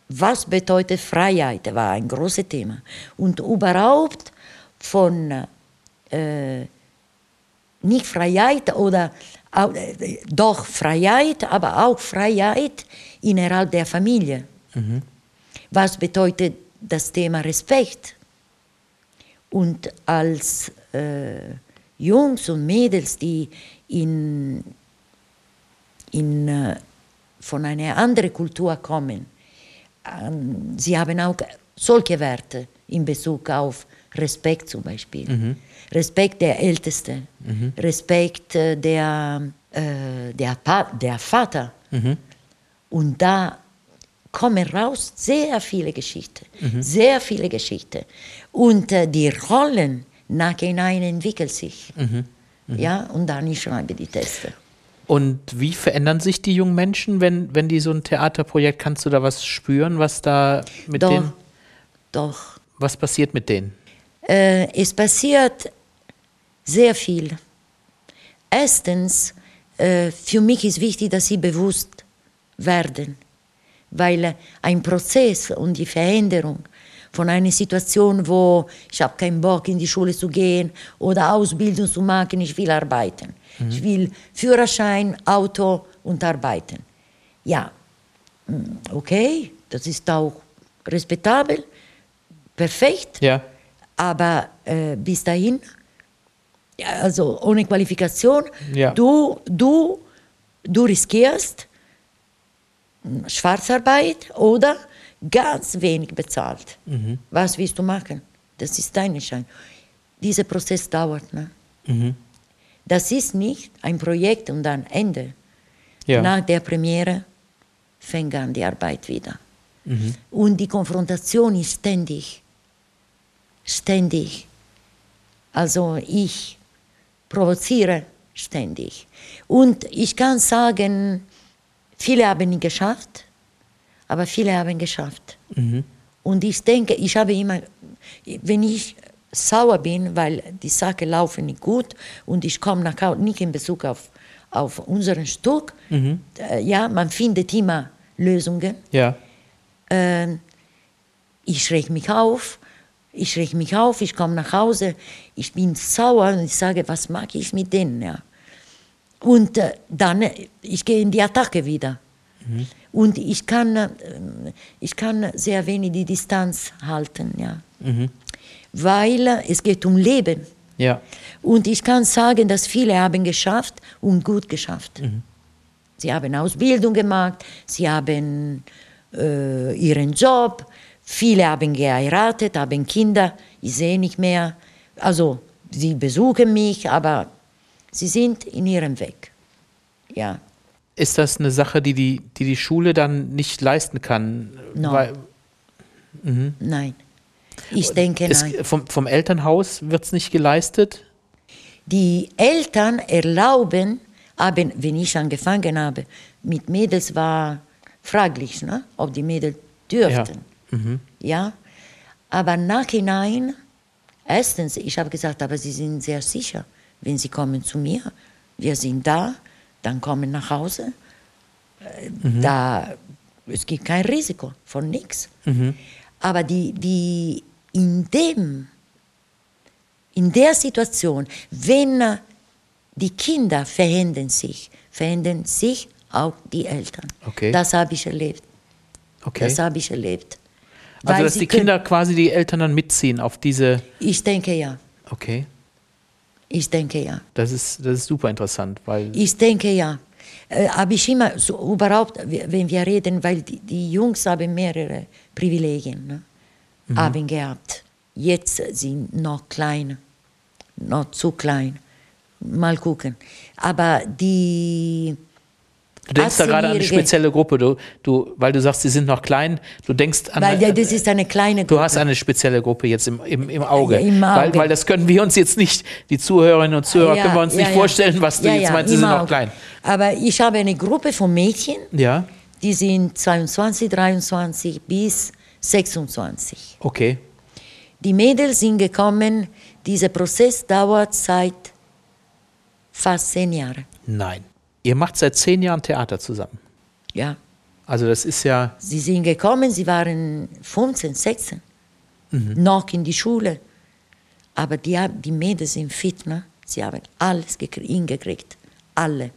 [0.08, 2.82] was bedeutet Freiheit, war ein großes Thema.
[3.16, 4.32] Und überhaupt
[4.78, 5.46] von
[6.10, 6.66] äh,
[7.84, 9.12] nicht Freiheit oder
[9.54, 12.84] äh, doch Freiheit, aber auch Freiheit
[13.20, 14.44] innerhalb der Familie.
[14.74, 15.02] Mhm.
[15.70, 18.16] Was bedeutet das Thema Respekt?
[19.50, 21.54] Und als äh,
[21.98, 23.48] Jungs und Mädels, die
[23.88, 24.64] in,
[26.10, 26.76] in, äh,
[27.40, 29.26] von einer anderen Kultur kommen,
[30.04, 31.36] ähm, sie haben auch
[31.76, 35.28] solche Werte in Bezug auf Respekt zum Beispiel.
[35.28, 35.56] Mhm.
[35.92, 37.72] Respekt der Ältesten, mhm.
[37.78, 40.56] Respekt äh, der, äh, der,
[41.00, 41.72] der Vater.
[41.90, 42.16] Mhm.
[42.90, 43.58] Und da
[44.32, 46.82] kommen raus sehr viele Geschichten, mhm.
[46.82, 48.04] sehr viele Geschichten.
[48.52, 51.92] Und äh, die Rollen nachhinein entwickeln sich.
[51.96, 52.24] Mhm.
[52.66, 52.78] Mhm.
[52.78, 54.52] Ja, und dann ich schreibe die Texte.
[55.06, 59.10] Und wie verändern sich die jungen Menschen, wenn, wenn die so ein Theaterprojekt, kannst du
[59.10, 61.32] da was spüren, was da mit doch, denen?
[62.10, 62.58] Doch.
[62.78, 63.74] Was passiert mit denen?
[64.28, 65.70] Äh, es passiert
[66.64, 67.36] sehr viel.
[68.50, 69.34] Erstens,
[69.76, 72.04] äh, für mich ist wichtig, dass sie bewusst
[72.56, 73.16] werden,
[73.90, 76.60] weil ein Prozess und die Veränderung
[77.12, 81.86] von einer Situation, wo ich habe keinen Bock in die Schule zu gehen oder Ausbildung
[81.86, 83.34] zu machen, ich will arbeiten.
[83.58, 83.68] Mhm.
[83.70, 86.78] Ich will Führerschein, Auto und arbeiten.
[87.44, 87.70] Ja,
[88.46, 90.40] hm, okay, das ist auch
[90.86, 91.64] respektabel,
[92.56, 93.20] perfekt.
[93.20, 93.40] Ja.
[93.96, 95.60] Aber äh, bis dahin,
[97.00, 98.90] also ohne Qualifikation, ja.
[98.92, 100.00] du, du,
[100.62, 101.68] du riskierst
[103.26, 104.76] Schwarzarbeit oder
[105.30, 106.78] ganz wenig bezahlt.
[106.86, 107.18] Mhm.
[107.30, 108.22] Was willst du machen?
[108.58, 109.44] Das ist dein Schein.
[110.20, 111.32] Dieser Prozess dauert.
[111.32, 111.50] Ne?
[111.86, 112.14] Mhm.
[112.84, 115.32] Das ist nicht ein Projekt und dann Ende.
[116.06, 116.20] Ja.
[116.20, 117.24] Nach der Premiere
[117.98, 119.38] fängt an die Arbeit wieder.
[119.84, 120.14] Mhm.
[120.30, 122.42] Und die Konfrontation ist ständig
[123.64, 124.46] ständig.
[125.52, 126.58] Also ich
[127.28, 129.06] provoziere ständig.
[129.46, 131.26] Und ich kann sagen,
[131.96, 133.24] viele haben nicht geschafft,
[134.08, 135.38] aber viele haben geschafft.
[135.54, 135.84] Mhm.
[136.22, 137.60] Und ich denke, ich habe immer,
[138.24, 138.96] wenn ich
[139.30, 141.94] sauer bin, weil die Sachen laufen nicht gut
[142.26, 144.10] und ich komme nach Hause, nicht in Bezug auf,
[144.50, 146.20] auf unseren Stück, mhm.
[146.38, 148.76] äh, ja, man findet immer Lösungen.
[148.92, 149.16] Ja.
[149.90, 150.36] Äh,
[151.44, 152.58] ich schrecke mich auf
[153.14, 154.94] ich reg mich auf, ich komme nach Hause,
[155.34, 158.02] ich bin sauer und ich sage, was mag ich mit denen?
[158.02, 158.18] Ja.
[159.20, 161.98] Und äh, dann, äh, ich gehe in die Attacke wieder.
[162.46, 162.66] Mhm.
[162.92, 163.88] Und ich kann, äh,
[164.80, 167.60] ich kann sehr wenig die Distanz halten, ja.
[167.80, 168.10] Mhm.
[168.72, 170.40] Weil äh, es geht um Leben.
[170.76, 171.00] Ja.
[171.42, 175.00] Und ich kann sagen, dass viele haben geschafft und gut geschafft.
[175.00, 175.22] Mhm.
[175.96, 178.64] Sie haben Ausbildung gemacht, sie haben
[179.16, 180.66] ihren Job,
[181.04, 184.56] viele haben geheiratet, haben Kinder, ich sehe nicht mehr.
[184.98, 185.38] Also
[185.70, 187.28] sie besuchen mich, aber
[187.90, 189.30] sie sind in ihrem Weg.
[190.14, 190.40] Ja.
[190.96, 194.58] Ist das eine Sache, die die, die, die Schule dann nicht leisten kann?
[194.74, 194.92] No.
[194.92, 195.12] Weil,
[196.22, 196.54] mhm.
[196.60, 196.94] Nein.
[197.70, 198.64] Ich denke es, nein.
[198.64, 201.04] Vom, vom Elternhaus wird es nicht geleistet?
[201.86, 204.00] Die Eltern erlauben,
[204.36, 206.06] aber wenn ich angefangen habe
[206.42, 207.60] mit Mädels, war
[208.02, 208.84] fraglich, ne?
[208.96, 209.56] ob die Mädels
[209.90, 210.34] dürften.
[210.34, 210.53] Ja.
[210.74, 211.00] Mhm.
[211.20, 211.52] ja?
[212.30, 213.54] Aber nachhinein,
[214.26, 216.64] erstens, ich habe gesagt, aber sie sind sehr sicher,
[217.00, 218.12] wenn sie kommen zu mir,
[218.58, 219.34] wir sind da,
[219.82, 220.92] dann kommen nach Hause.
[222.22, 222.40] Mhm.
[222.40, 222.94] Da,
[223.46, 225.28] es gibt kein Risiko von nichts.
[225.44, 225.74] Mhm.
[226.20, 228.66] Aber die, die in, dem,
[230.14, 232.18] in der Situation, wenn
[232.94, 237.08] die Kinder verändern sich, verändern sich auch die Eltern.
[237.26, 237.50] Okay.
[237.52, 238.42] Das habe ich erlebt.
[239.24, 239.44] Okay.
[239.44, 240.38] Das habe ich erlebt.
[241.04, 243.82] Also, dass die Kinder quasi die Eltern dann mitziehen auf diese.
[243.98, 244.78] Ich denke ja.
[245.10, 245.46] Okay.
[246.48, 247.20] Ich denke ja.
[247.34, 249.10] Das ist, das ist super interessant, weil.
[249.14, 249.98] Ich denke ja.
[250.48, 255.06] Äh, habe ich immer, so überhaupt, wenn wir reden, weil die, die Jungs haben mehrere
[255.34, 256.22] Privilegien ne?
[256.86, 256.98] mhm.
[256.98, 257.82] haben gehabt.
[258.14, 259.98] Jetzt sind noch klein,
[260.76, 261.78] noch zu klein.
[262.40, 263.16] Mal gucken.
[263.56, 265.16] Aber die
[266.06, 269.06] Du denkst da gerade an eine spezielle Gruppe, du, du, weil du sagst, sie sind
[269.06, 269.58] noch klein.
[269.86, 270.42] Du denkst an.
[270.42, 271.74] Weil eine, das ist eine kleine Gruppe.
[271.74, 273.96] Du hast eine spezielle Gruppe jetzt im, im, im Auge.
[273.96, 274.40] Im Auge.
[274.40, 277.42] Weil, weil das können wir uns jetzt nicht, die Zuhörerinnen und Zuhörer, ja, können wir
[277.42, 277.74] uns ja, nicht ja.
[277.74, 279.18] vorstellen, was du jetzt meinst, sie sind Auge.
[279.20, 279.50] noch klein.
[279.82, 282.24] Aber ich habe eine Gruppe von Mädchen, ja.
[282.62, 286.76] die sind 22, 23 bis 26.
[286.80, 287.18] Okay.
[288.00, 289.48] Die Mädels sind gekommen,
[289.86, 291.54] dieser Prozess dauert seit
[292.92, 293.86] fast zehn Jahren.
[294.06, 294.44] Nein.
[294.84, 296.58] Ihr macht seit zehn Jahren Theater zusammen.
[297.14, 297.36] Ja.
[297.86, 298.76] Also das ist ja.
[298.78, 301.60] Sie sind gekommen, sie waren 15, 16,
[302.30, 302.62] mhm.
[302.62, 303.60] noch in die Schule.
[304.54, 306.44] Aber die, die Mädels sind fit, ne?
[306.66, 308.56] Sie haben alles hingekriegt.
[308.94, 309.30] Alle.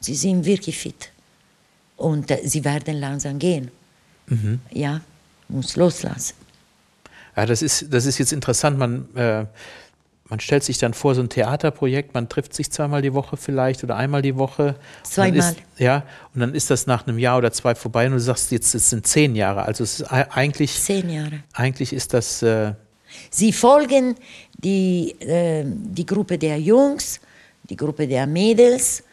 [0.00, 1.10] Sie sind wirklich fit.
[1.96, 3.70] Und äh, sie werden langsam gehen.
[4.26, 4.60] Mhm.
[4.70, 5.00] Ja,
[5.48, 6.34] muss loslassen.
[7.36, 8.78] Ja, das ist, das ist jetzt interessant.
[8.78, 9.44] Man, äh,
[10.34, 13.84] man stellt sich dann vor, so ein Theaterprojekt, man trifft sich zweimal die Woche vielleicht
[13.84, 14.74] oder einmal die Woche.
[15.04, 15.52] Zweimal.
[15.52, 16.02] Ist, ja,
[16.34, 18.90] und dann ist das nach einem Jahr oder zwei vorbei und du sagst, jetzt es
[18.90, 19.62] sind zehn Jahre.
[19.62, 20.72] Also es ist eigentlich.
[20.74, 21.44] Zehn Jahre.
[21.52, 22.42] Eigentlich ist das.
[22.42, 22.72] Äh,
[23.30, 24.16] Sie folgen
[24.58, 27.20] die, äh, die Gruppe der Jungs,
[27.70, 29.04] die Gruppe der Mädels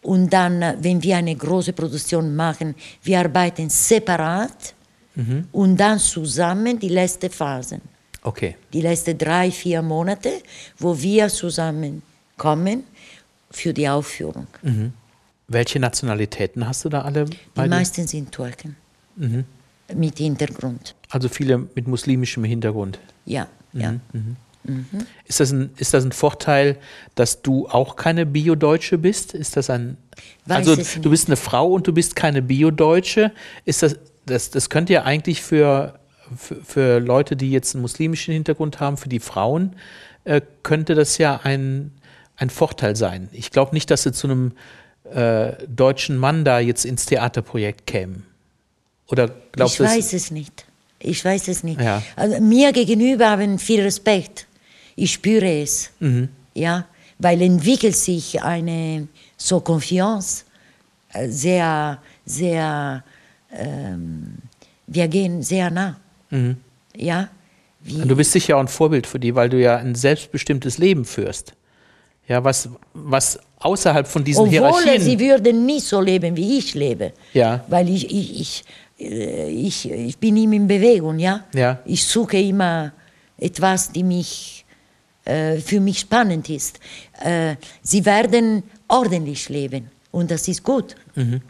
[0.00, 4.74] und dann, äh, wenn wir eine große Produktion machen, wir arbeiten separat
[5.14, 5.46] mhm.
[5.52, 7.82] und dann zusammen die letzte Phase.
[8.22, 8.56] Okay.
[8.72, 10.30] Die letzten drei, vier Monate,
[10.78, 12.84] wo wir zusammenkommen
[13.50, 14.46] für die Aufführung.
[14.62, 14.92] Mhm.
[15.48, 17.24] Welche Nationalitäten hast du da alle?
[17.24, 18.76] die meisten sind Türken.
[19.16, 19.44] Mhm.
[19.94, 20.94] Mit Hintergrund.
[21.08, 23.00] Also viele mit muslimischem Hintergrund.
[23.24, 23.80] Ja, mhm.
[23.80, 23.92] ja.
[24.12, 24.36] Mhm.
[24.64, 24.86] Mhm.
[25.26, 26.76] Ist, das ein, ist das ein Vorteil,
[27.14, 29.34] dass du auch keine Bio-Deutsche bist?
[29.34, 29.96] Ist das ein.
[30.44, 33.32] Weiß also, du bist eine Frau und du bist keine Bio-Deutsche.
[33.64, 35.99] Ist das, das, das könnte ja eigentlich für
[36.36, 39.76] für, für Leute, die jetzt einen muslimischen Hintergrund haben, für die Frauen,
[40.24, 41.92] äh, könnte das ja ein,
[42.36, 43.28] ein Vorteil sein.
[43.32, 44.52] Ich glaube nicht, dass sie zu einem
[45.12, 48.26] äh, deutschen Mann da jetzt ins Theaterprojekt kämen.
[49.08, 49.84] Oder glaubst du?
[49.84, 50.64] Ich weiß es nicht.
[51.00, 51.80] Ich weiß es nicht.
[51.80, 52.02] Ja.
[52.14, 54.46] Also, mir gegenüber haben viel Respekt.
[54.96, 55.90] Ich spüre es.
[55.98, 56.28] Mhm.
[56.54, 56.86] Ja,
[57.18, 60.44] weil entwickelt sich eine so Confiance
[61.12, 63.02] äh, sehr, sehr,
[63.52, 64.38] ähm,
[64.86, 65.96] wir gehen sehr nah.
[66.30, 66.56] Mhm.
[66.96, 67.28] Ja.
[67.82, 68.00] Wie?
[68.06, 71.54] Du bist sicher auch ein Vorbild für die, weil du ja ein selbstbestimmtes Leben führst.
[72.28, 75.00] Ja, was, was außerhalb von diesen Obwohl Hierarchien...
[75.00, 77.12] sie würden nicht so leben, wie ich lebe.
[77.32, 77.64] Ja.
[77.68, 78.64] Weil ich, ich, ich,
[79.00, 81.44] äh, ich, ich bin immer in Bewegung, ja.
[81.54, 81.80] ja.
[81.84, 82.92] Ich suche immer
[83.36, 84.64] etwas, die mich,
[85.24, 86.78] äh, für mich spannend ist.
[87.20, 90.94] Äh, sie werden ordentlich leben und das ist gut.
[91.14, 91.40] Mhm.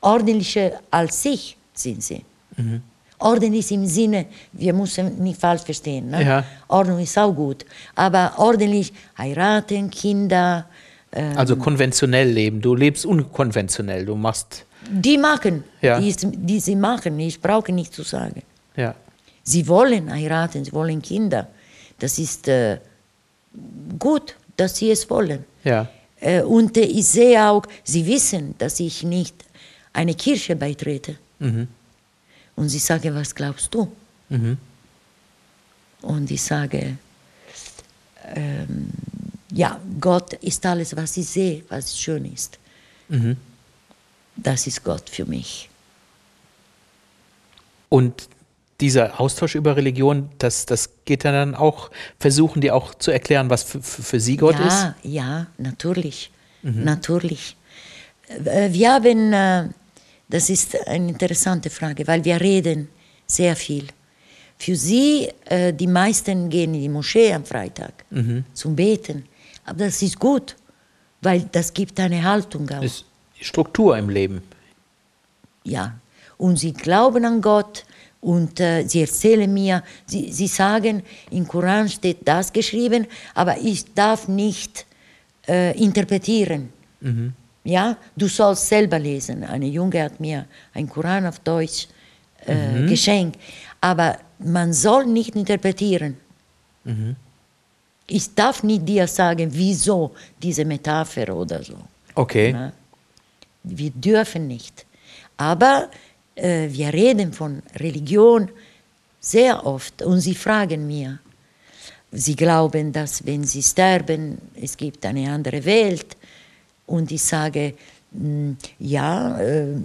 [0.00, 2.22] Ordentlicher als ich sind sie.
[2.56, 2.82] Mhm.
[3.18, 6.10] Ordnung ist im Sinne, wir müssen nicht falsch verstehen.
[6.10, 6.24] Ne?
[6.24, 6.44] Ja.
[6.68, 7.64] Ordnung ist auch gut.
[7.94, 10.66] Aber ordentlich heiraten, Kinder.
[11.12, 12.60] Ähm, also konventionell leben.
[12.60, 14.04] Du lebst unkonventionell.
[14.04, 14.64] Du machst.
[14.88, 15.64] Die machen.
[15.80, 15.98] Ja.
[16.00, 17.18] Die, die sie machen.
[17.18, 18.42] Ich brauche nicht zu sagen.
[18.76, 18.94] Ja.
[19.42, 21.48] Sie wollen heiraten, sie wollen Kinder.
[21.98, 22.78] Das ist äh,
[23.98, 25.44] gut, dass sie es wollen.
[25.64, 25.88] Ja.
[26.20, 29.34] Äh, und äh, ich sehe auch, sie wissen, dass ich nicht
[29.92, 31.16] eine Kirche beitrete.
[31.38, 31.68] Mhm.
[32.58, 33.90] Und sie sagen, was glaubst du?
[34.30, 34.58] Mhm.
[36.02, 36.98] Und ich sage,
[38.34, 38.90] ähm,
[39.52, 42.58] ja, Gott ist alles, was ich sehe, was schön ist.
[43.08, 43.36] Mhm.
[44.34, 45.70] Das ist Gott für mich.
[47.88, 48.28] Und
[48.80, 53.62] dieser Austausch über Religion, das, das geht dann auch, versuchen die auch zu erklären, was
[53.62, 54.82] für, für sie Gott ja, ist?
[54.82, 56.32] Ja, ja, natürlich.
[56.62, 56.82] Mhm.
[56.82, 57.56] Natürlich.
[58.26, 59.68] Äh, wir haben, äh,
[60.28, 62.88] das ist eine interessante Frage, weil wir reden
[63.26, 63.86] sehr viel.
[64.58, 68.44] Für sie, äh, die meisten gehen in die Moschee am Freitag mhm.
[68.52, 69.24] zum Beten.
[69.64, 70.56] Aber das ist gut,
[71.22, 72.82] weil das gibt eine Haltung auch.
[72.82, 73.04] Ist
[73.40, 74.42] Struktur im Leben.
[75.64, 75.98] Ja,
[76.38, 77.84] und sie glauben an Gott
[78.20, 83.94] und äh, sie erzählen mir, sie, sie sagen, im Koran steht das geschrieben, aber ich
[83.94, 84.86] darf nicht
[85.46, 86.70] äh, interpretieren.
[87.00, 87.32] Mhm.
[87.68, 89.44] Ja, du sollst selber lesen.
[89.44, 91.86] Eine Junge hat mir einen Koran auf Deutsch
[92.46, 92.86] äh, mhm.
[92.88, 93.38] geschenkt,
[93.78, 96.16] aber man soll nicht interpretieren.
[96.84, 97.14] Mhm.
[98.06, 100.12] Ich darf nicht dir sagen, wieso
[100.42, 101.76] diese Metapher oder so.
[102.14, 102.52] Okay.
[102.52, 102.72] Ja?
[103.64, 104.86] Wir dürfen nicht.
[105.36, 105.90] Aber
[106.36, 108.48] äh, wir reden von Religion
[109.20, 111.18] sehr oft und sie fragen mir,
[112.12, 116.16] sie glauben, dass wenn sie sterben, es gibt eine andere Welt.
[116.88, 117.74] Und ich sage,
[118.12, 119.38] hm, ja.
[119.38, 119.76] Äh,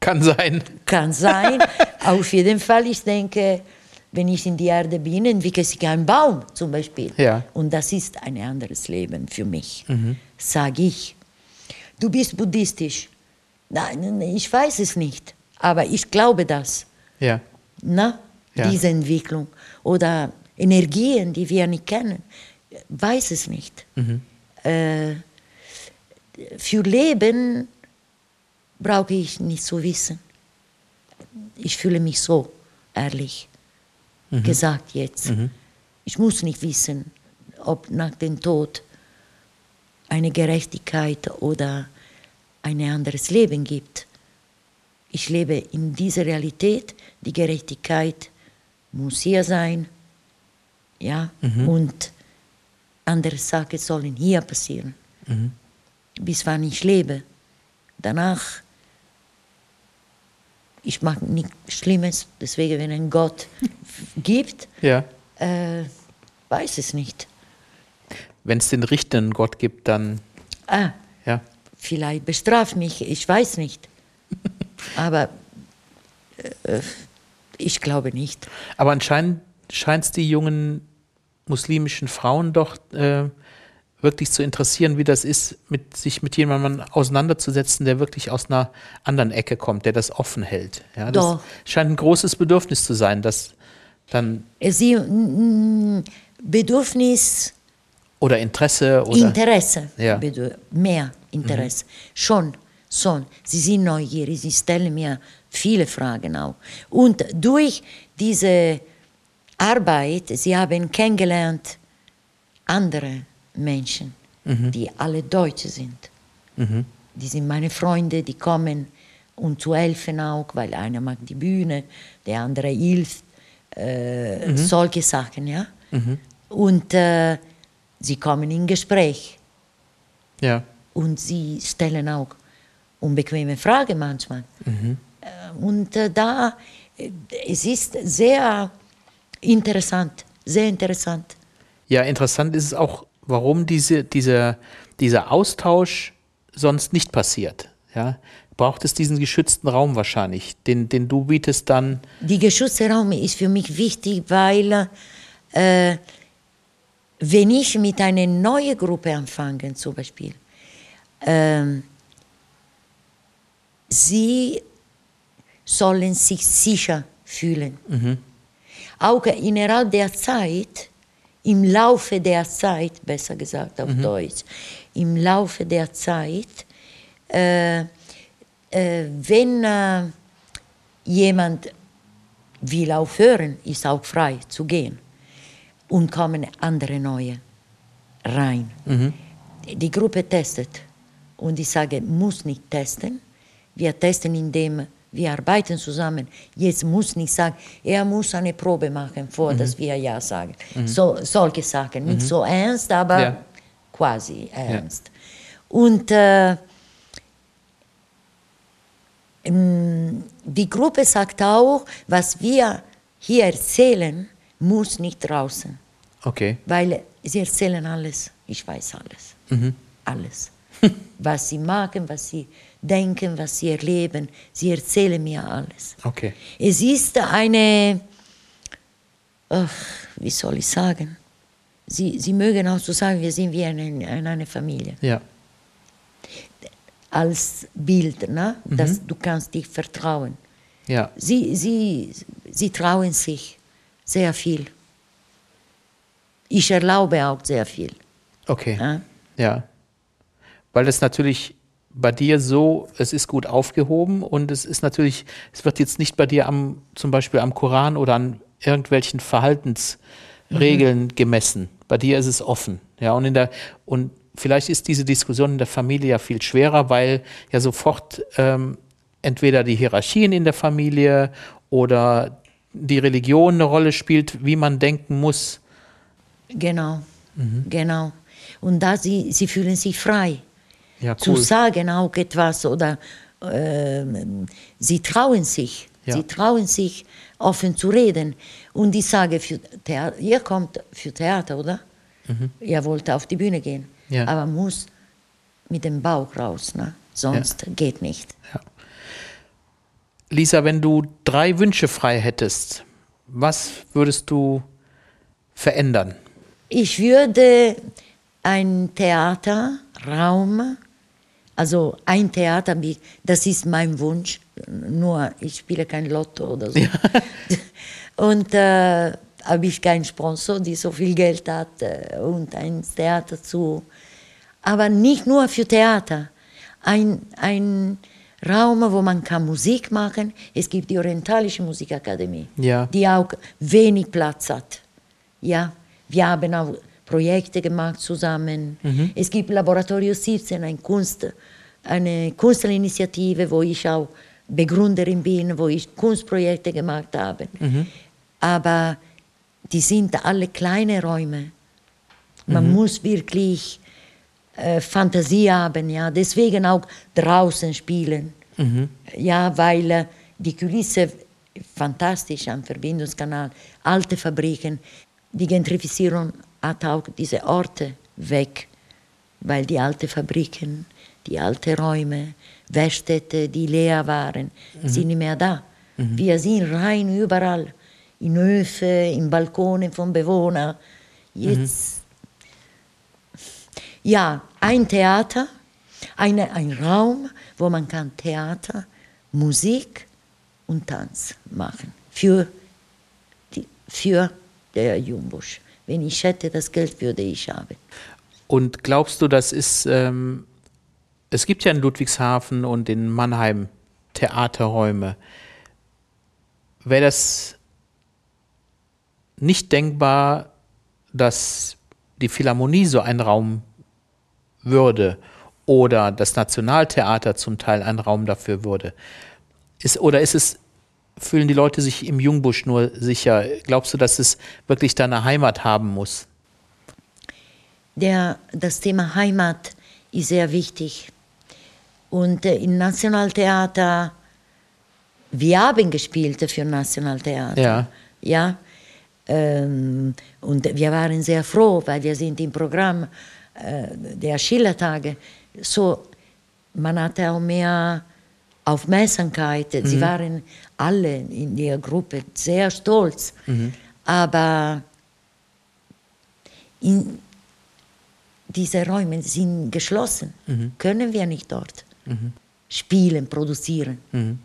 [0.00, 0.62] kann sein.
[0.84, 1.62] Kann sein.
[2.04, 3.62] Auf jeden Fall, ich denke,
[4.10, 7.12] wenn ich in die Erde bin, entwickle ich einen Baum zum Beispiel.
[7.16, 7.44] Ja.
[7.54, 10.16] Und das ist ein anderes Leben für mich, mhm.
[10.36, 11.14] sage ich.
[11.98, 13.08] Du bist buddhistisch.
[13.70, 16.86] Nein, ich weiß es nicht, aber ich glaube das.
[17.20, 17.40] Ja.
[17.80, 18.18] Na,
[18.54, 18.68] ja.
[18.68, 19.46] diese Entwicklung.
[19.84, 22.22] Oder Energien, die wir nicht kennen.
[22.88, 23.86] Weiß es nicht.
[23.94, 24.20] Mhm.
[24.64, 25.14] Äh,
[26.56, 27.68] für Leben
[28.78, 30.18] brauche ich nicht zu wissen.
[31.56, 32.52] Ich fühle mich so,
[32.94, 33.48] ehrlich
[34.30, 34.42] mhm.
[34.42, 35.30] gesagt jetzt.
[35.30, 35.50] Mhm.
[36.04, 37.10] Ich muss nicht wissen,
[37.64, 38.82] ob nach dem Tod
[40.08, 41.88] eine Gerechtigkeit oder
[42.62, 44.06] ein anderes Leben gibt.
[45.10, 48.30] Ich lebe in dieser Realität, die Gerechtigkeit
[48.92, 49.88] muss hier sein,
[50.98, 51.68] ja, mhm.
[51.68, 52.12] und
[53.04, 54.94] andere Sachen sollen hier passieren,
[55.26, 55.52] mhm.
[56.20, 57.22] Bis wann ich lebe.
[57.98, 58.60] Danach,
[60.82, 63.46] ich mache nichts Schlimmes, deswegen, wenn ein Gott
[64.16, 65.04] gibt, ja.
[65.38, 65.84] äh,
[66.48, 67.28] weiß es nicht.
[68.44, 70.20] Wenn es den richtenden Gott gibt, dann.
[70.66, 70.90] Ah,
[71.24, 71.40] ja.
[71.76, 73.88] Vielleicht bestraft mich, ich weiß nicht.
[74.96, 75.28] Aber
[76.64, 76.80] äh,
[77.58, 78.48] ich glaube nicht.
[78.76, 79.40] Aber anscheinend
[79.70, 80.86] scheint es die jungen
[81.46, 83.28] muslimischen Frauen doch äh,
[84.02, 88.70] wirklich zu interessieren, wie das ist, mit, sich mit jemandem auseinanderzusetzen, der wirklich aus einer
[89.04, 90.84] anderen Ecke kommt, der das offen hält.
[90.96, 91.40] Ja, das doch.
[91.64, 93.54] scheint ein großes Bedürfnis zu sein, dass
[94.10, 94.44] dann.
[94.60, 94.96] Sie,
[96.42, 97.54] Bedürfnis.
[98.18, 99.04] Oder Interesse.
[99.06, 99.88] Oder, Interesse.
[99.96, 100.20] Ja.
[100.70, 101.84] Mehr Interesse.
[101.84, 101.88] Mhm.
[102.14, 102.56] Schon,
[102.90, 103.26] schon.
[103.44, 105.18] Sie sind neugierig, sie stellen mir
[105.50, 106.54] viele Fragen auch.
[106.90, 107.82] Und durch
[108.18, 108.80] diese
[109.58, 111.78] Arbeit, sie haben kennengelernt
[112.66, 113.22] andere
[113.54, 114.70] Menschen, mhm.
[114.70, 116.10] die alle Deutsche sind.
[116.56, 116.84] Mhm.
[117.14, 118.86] Die sind meine Freunde, die kommen
[119.34, 121.84] um zu helfen auch, weil einer mag die Bühne,
[122.26, 123.24] der andere hilft,
[123.74, 124.56] äh, mhm.
[124.56, 125.66] solche Sachen, ja.
[125.90, 126.18] Mhm.
[126.50, 127.38] Und äh,
[127.98, 129.38] sie kommen in Gespräch.
[130.40, 130.62] Ja
[130.94, 132.28] und sie stellen auch
[133.00, 134.44] unbequeme Fragen manchmal.
[134.64, 134.96] Mhm.
[135.20, 136.56] Äh, und äh, da,
[136.96, 137.10] äh,
[137.46, 138.70] es ist sehr
[139.40, 141.36] interessant, sehr interessant.
[141.88, 144.58] Ja, interessant ist es auch, warum diese, diese,
[145.00, 146.12] dieser Austausch
[146.54, 147.68] sonst nicht passiert.
[147.94, 148.18] Ja?
[148.56, 152.00] Braucht es diesen geschützten Raum wahrscheinlich, den, den du bietest dann?
[152.20, 154.88] Die geschützte Raum ist für mich wichtig, weil
[155.52, 155.96] äh,
[157.18, 160.34] wenn ich mit einer neuen Gruppe anfange, zum Beispiel,
[161.24, 161.84] ähm,
[163.88, 164.60] sie
[165.64, 167.78] sollen sich sicher fühlen.
[167.88, 168.18] Mhm.
[168.98, 170.90] Auch innerhalb der Zeit,
[171.44, 174.02] im Laufe der Zeit, besser gesagt auf mhm.
[174.02, 174.44] Deutsch,
[174.94, 176.66] im Laufe der Zeit,
[177.28, 177.86] äh, äh,
[178.70, 180.04] wenn äh,
[181.04, 181.72] jemand
[182.60, 184.98] will aufhören, ist auch frei zu gehen
[185.88, 187.38] und kommen andere neue
[188.24, 188.70] rein.
[188.84, 189.12] Mhm.
[189.66, 190.80] Die Gruppe testet
[191.36, 193.20] und ich sage, muss nicht testen.
[193.74, 196.26] Wir testen, indem wir arbeiten zusammen.
[196.56, 197.54] Jetzt muss nicht sagen,
[197.84, 199.58] er muss eine Probe machen, vor mhm.
[199.58, 200.54] dass wir Ja sagen.
[200.74, 200.88] Mhm.
[200.88, 202.26] So, solche Sachen, nicht mhm.
[202.26, 203.36] so ernst, aber ja.
[203.92, 205.06] quasi ernst.
[205.06, 205.12] Ja.
[205.68, 206.56] Und äh,
[209.44, 212.82] die Gruppe sagt auch, was wir
[213.18, 215.78] hier erzählen, muss nicht draußen.
[216.24, 216.58] Okay.
[216.66, 218.30] Weil sie erzählen alles.
[218.46, 219.34] Ich weiß alles.
[219.50, 219.74] Mhm.
[220.04, 220.50] Alles.
[221.18, 222.46] was sie machen, was sie
[222.82, 224.28] denken, was sie erleben.
[224.52, 225.96] Sie erzählen mir alles.
[226.02, 226.34] Okay.
[226.58, 228.00] Es ist eine,
[229.48, 229.72] ach,
[230.16, 231.16] wie soll ich sagen?
[231.86, 234.96] Sie, sie mögen auch so sagen, wir sind wie eine, eine Familie.
[235.00, 235.20] Ja.
[237.10, 238.56] Als Bild, ne?
[238.64, 238.76] Mhm.
[238.76, 240.36] dass du kannst dich vertrauen.
[240.86, 241.10] Ja.
[241.16, 242.12] Sie, sie,
[242.50, 243.58] sie trauen sich
[244.04, 244.66] sehr viel.
[246.48, 247.94] Ich erlaube auch sehr viel.
[248.46, 248.76] Okay.
[248.78, 249.00] Ja.
[249.36, 249.62] ja.
[250.72, 251.54] Weil das natürlich
[251.94, 256.16] bei dir so, es ist gut aufgehoben und es ist natürlich, es wird jetzt nicht
[256.16, 261.14] bei dir am, zum Beispiel am Koran oder an irgendwelchen Verhaltensregeln mhm.
[261.14, 261.68] gemessen.
[261.88, 262.80] Bei dir ist es offen.
[263.00, 263.50] Ja, und in der,
[263.84, 268.78] und vielleicht ist diese Diskussion in der Familie ja viel schwerer, weil ja sofort ähm,
[269.20, 271.32] entweder die Hierarchien in der Familie
[271.70, 275.60] oder die Religion eine Rolle spielt, wie man denken muss.
[276.48, 277.02] Genau,
[277.34, 277.66] mhm.
[277.68, 278.12] genau.
[278.60, 280.40] Und da sie, sie fühlen sich frei
[281.02, 281.18] ja, cool.
[281.18, 282.98] zu sagen auch etwas oder
[283.42, 284.04] äh,
[284.78, 286.14] sie trauen sich, ja.
[286.14, 287.04] sie trauen sich
[287.38, 288.34] offen zu reden.
[288.72, 291.80] Und ich sage, für Theater, ihr kommt für Theater, oder?
[292.28, 292.50] Mhm.
[292.60, 294.26] Ihr wollt auf die Bühne gehen, ja.
[294.26, 294.86] aber muss
[295.68, 296.94] mit dem Bauch raus, ne?
[297.14, 297.72] sonst ja.
[297.74, 298.34] geht nicht.
[300.30, 302.84] Lisa, wenn du drei Wünsche frei hättest,
[303.26, 304.62] was würdest du
[305.54, 306.14] verändern?
[306.70, 307.76] Ich würde
[308.42, 310.78] ein Theaterraum
[311.62, 312.76] also ein Theater,
[313.22, 314.40] das ist mein Wunsch.
[314.66, 316.78] Nur ich spiele kein Lotto oder so.
[316.80, 316.90] Ja.
[318.16, 319.12] Und äh,
[319.44, 323.82] habe ich keinen Sponsor, der so viel Geld hat äh, und ein Theater zu.
[324.62, 326.30] Aber nicht nur für Theater.
[326.82, 327.98] Ein, ein
[328.48, 330.14] Raum, wo man kann Musik machen.
[330.14, 330.32] kann.
[330.54, 332.86] Es gibt die Orientalische Musikakademie, ja.
[332.86, 334.80] die auch wenig Platz hat.
[335.40, 335.72] Ja,
[336.08, 336.74] wir haben auch
[337.12, 338.78] Projekte gemacht zusammen.
[338.82, 339.10] Mhm.
[339.14, 341.26] Es gibt Laboratorio 17, ein Kunst,
[341.84, 344.08] eine Kunstinitiative, wo ich auch
[344.48, 347.48] Begründerin bin, wo ich Kunstprojekte gemacht habe.
[347.60, 347.86] Mhm.
[348.40, 348.96] Aber
[349.70, 351.50] die sind alle kleine Räume.
[352.46, 352.72] Man mhm.
[352.72, 353.78] muss wirklich
[354.56, 356.10] äh, Fantasie haben, ja.
[356.10, 356.82] Deswegen auch
[357.14, 358.32] draußen spielen.
[358.56, 358.88] Mhm.
[359.18, 360.04] Ja, weil äh,
[360.38, 361.10] die Kulisse
[361.74, 363.50] fantastisch am Verbindungskanal,
[363.82, 364.78] alte Fabriken,
[365.30, 366.32] die Gentrifizierung
[366.62, 368.68] hat auch diese Orte weg,
[369.40, 370.86] weil die alten Fabriken,
[371.26, 372.34] die alten Räume,
[372.68, 374.50] Werkstätte, die leer waren,
[374.80, 374.88] mhm.
[374.88, 375.62] sind nicht mehr da.
[375.96, 376.16] Mhm.
[376.16, 377.74] Wir sind rein überall,
[378.20, 380.76] in Höfe, in Balkonen von Bewohnern.
[381.34, 382.02] Jetzt,
[383.32, 383.40] mhm.
[384.04, 385.48] ja, ein Theater,
[386.16, 388.86] eine, ein Raum, wo man kann Theater,
[389.32, 390.06] Musik
[390.66, 392.46] und Tanz machen für,
[393.54, 394.30] die, für
[394.74, 395.60] der Jungbusch.
[395.86, 397.76] Wenn ich hätte, das Geld würde ich haben.
[398.46, 400.46] Und glaubst du, das ist, ähm,
[401.30, 403.68] es gibt ja in Ludwigshafen und in Mannheim
[404.14, 405.16] Theaterräume.
[406.84, 407.56] Wäre das
[409.36, 410.50] nicht denkbar,
[411.12, 411.76] dass
[412.20, 413.62] die Philharmonie so ein Raum
[414.62, 415.18] würde
[415.66, 418.92] oder das Nationaltheater zum Teil ein Raum dafür würde?
[419.80, 420.58] Ist, oder ist es
[421.18, 423.44] fühlen die Leute sich im Jungbusch nur sicher?
[423.64, 426.26] Glaubst du, dass es wirklich da eine Heimat haben muss?
[427.94, 429.72] Der, das Thema Heimat
[430.12, 431.08] ist sehr wichtig.
[432.10, 434.12] Und äh, im Nationaltheater,
[435.30, 437.60] wir haben gespielt für Nationaltheater.
[437.60, 437.86] Ja.
[438.20, 438.56] ja
[439.28, 443.06] ähm, und wir waren sehr froh, weil wir sind im Programm
[443.54, 445.16] äh, der Schillertage.
[445.60, 446.02] So,
[446.74, 448.02] man hatte auch mehr
[448.64, 449.74] Aufmerksamkeit.
[449.74, 449.86] Mhm.
[449.86, 450.42] Sie waren
[450.76, 453.32] alle in der Gruppe sehr stolz.
[453.46, 453.72] Mhm.
[454.04, 454.82] Aber
[456.80, 457.18] in,
[458.48, 460.34] diese Räume sind geschlossen.
[460.46, 460.72] Mhm.
[460.78, 462.32] Können wir nicht dort mhm.
[462.68, 463.98] spielen, produzieren.
[464.12, 464.38] Mhm.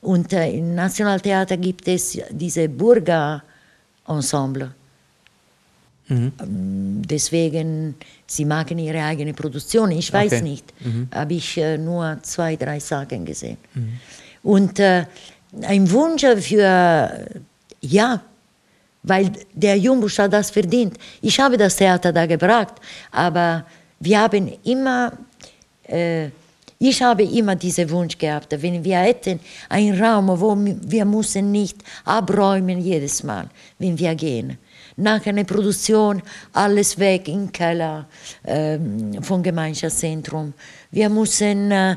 [0.00, 4.74] Und äh, im Nationaltheater gibt es diese Burga-Ensemble.
[6.08, 6.32] Mhm.
[6.40, 7.94] Ähm, deswegen,
[8.26, 9.90] sie machen ihre eigene Produktion.
[9.92, 10.42] Ich weiß okay.
[10.42, 10.72] nicht.
[10.84, 11.08] Mhm.
[11.12, 13.58] Habe ich äh, nur zwei, drei Sachen gesehen.
[13.74, 13.92] Mhm.
[14.42, 15.04] Und äh,
[15.62, 17.26] ein Wunsch für,
[17.80, 18.22] ja,
[19.02, 20.96] weil der Jumbusch hat das verdient.
[21.20, 22.74] Ich habe das Theater da gebracht,
[23.10, 23.64] aber
[24.00, 25.12] wir haben immer,
[25.88, 26.28] äh,
[26.78, 31.78] ich habe immer diesen Wunsch gehabt, wenn wir hätten einen Raum, wo wir müssen nicht
[32.04, 33.48] abräumen jedes Mal,
[33.78, 34.58] wenn wir gehen.
[34.96, 36.22] Nach einer Produktion
[36.52, 38.06] alles weg im Keller
[38.44, 40.52] ähm, vom Gemeinschaftszentrum.
[40.90, 41.96] Wir müssen äh,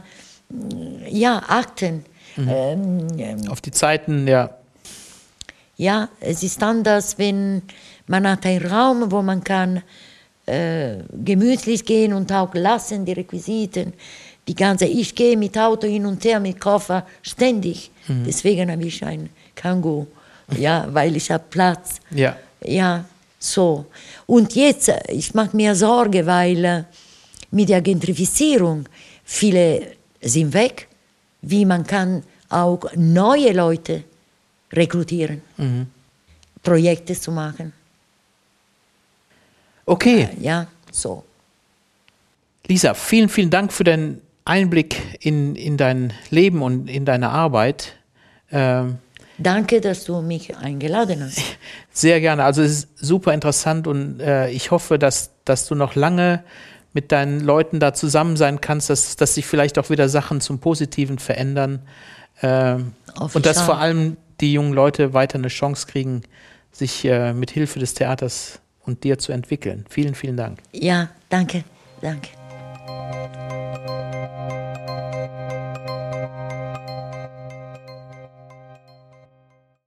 [1.09, 2.05] ja achten.
[2.35, 3.07] Mhm.
[3.17, 4.49] Ähm, Auf die Zeiten, ja.
[5.77, 7.61] Ja, es ist anders, wenn
[8.07, 9.81] man hat einen Raum, wo man kann
[10.45, 13.93] äh, gemütlich gehen und auch lassen die Requisiten.
[14.47, 17.91] Die ganze, ich gehe mit Auto hin und her mit Koffer ständig.
[18.07, 18.23] Mhm.
[18.25, 20.07] Deswegen habe ich ein Kangoo,
[20.55, 21.99] ja, weil ich habe Platz.
[22.11, 22.37] Ja.
[22.65, 23.05] Ja,
[23.39, 23.85] so.
[24.25, 26.83] Und jetzt, ich mache mir Sorge, weil äh,
[27.51, 28.87] mit der Gentrifizierung
[29.23, 30.87] viele sind weg,
[31.41, 34.03] wie man kann auch neue Leute
[34.71, 35.87] rekrutieren, mhm.
[36.63, 37.73] Projekte zu machen.
[39.85, 40.23] Okay.
[40.23, 41.23] Äh, ja, so.
[42.67, 47.95] Lisa, vielen, vielen Dank für deinen Einblick in, in dein Leben und in deine Arbeit.
[48.51, 48.97] Ähm,
[49.37, 51.41] Danke, dass du mich eingeladen hast.
[51.91, 52.43] Sehr gerne.
[52.43, 56.43] Also es ist super interessant und äh, ich hoffe, dass, dass du noch lange
[56.93, 60.59] mit deinen Leuten da zusammen sein kannst, dass, dass sich vielleicht auch wieder Sachen zum
[60.59, 61.81] Positiven verändern.
[62.41, 62.77] Äh,
[63.33, 66.21] und dass vor allem die jungen Leute weiter eine Chance kriegen,
[66.71, 69.85] sich äh, mit Hilfe des Theaters und dir zu entwickeln.
[69.89, 70.59] Vielen, vielen Dank.
[70.71, 71.63] Ja, danke,
[72.01, 72.29] danke.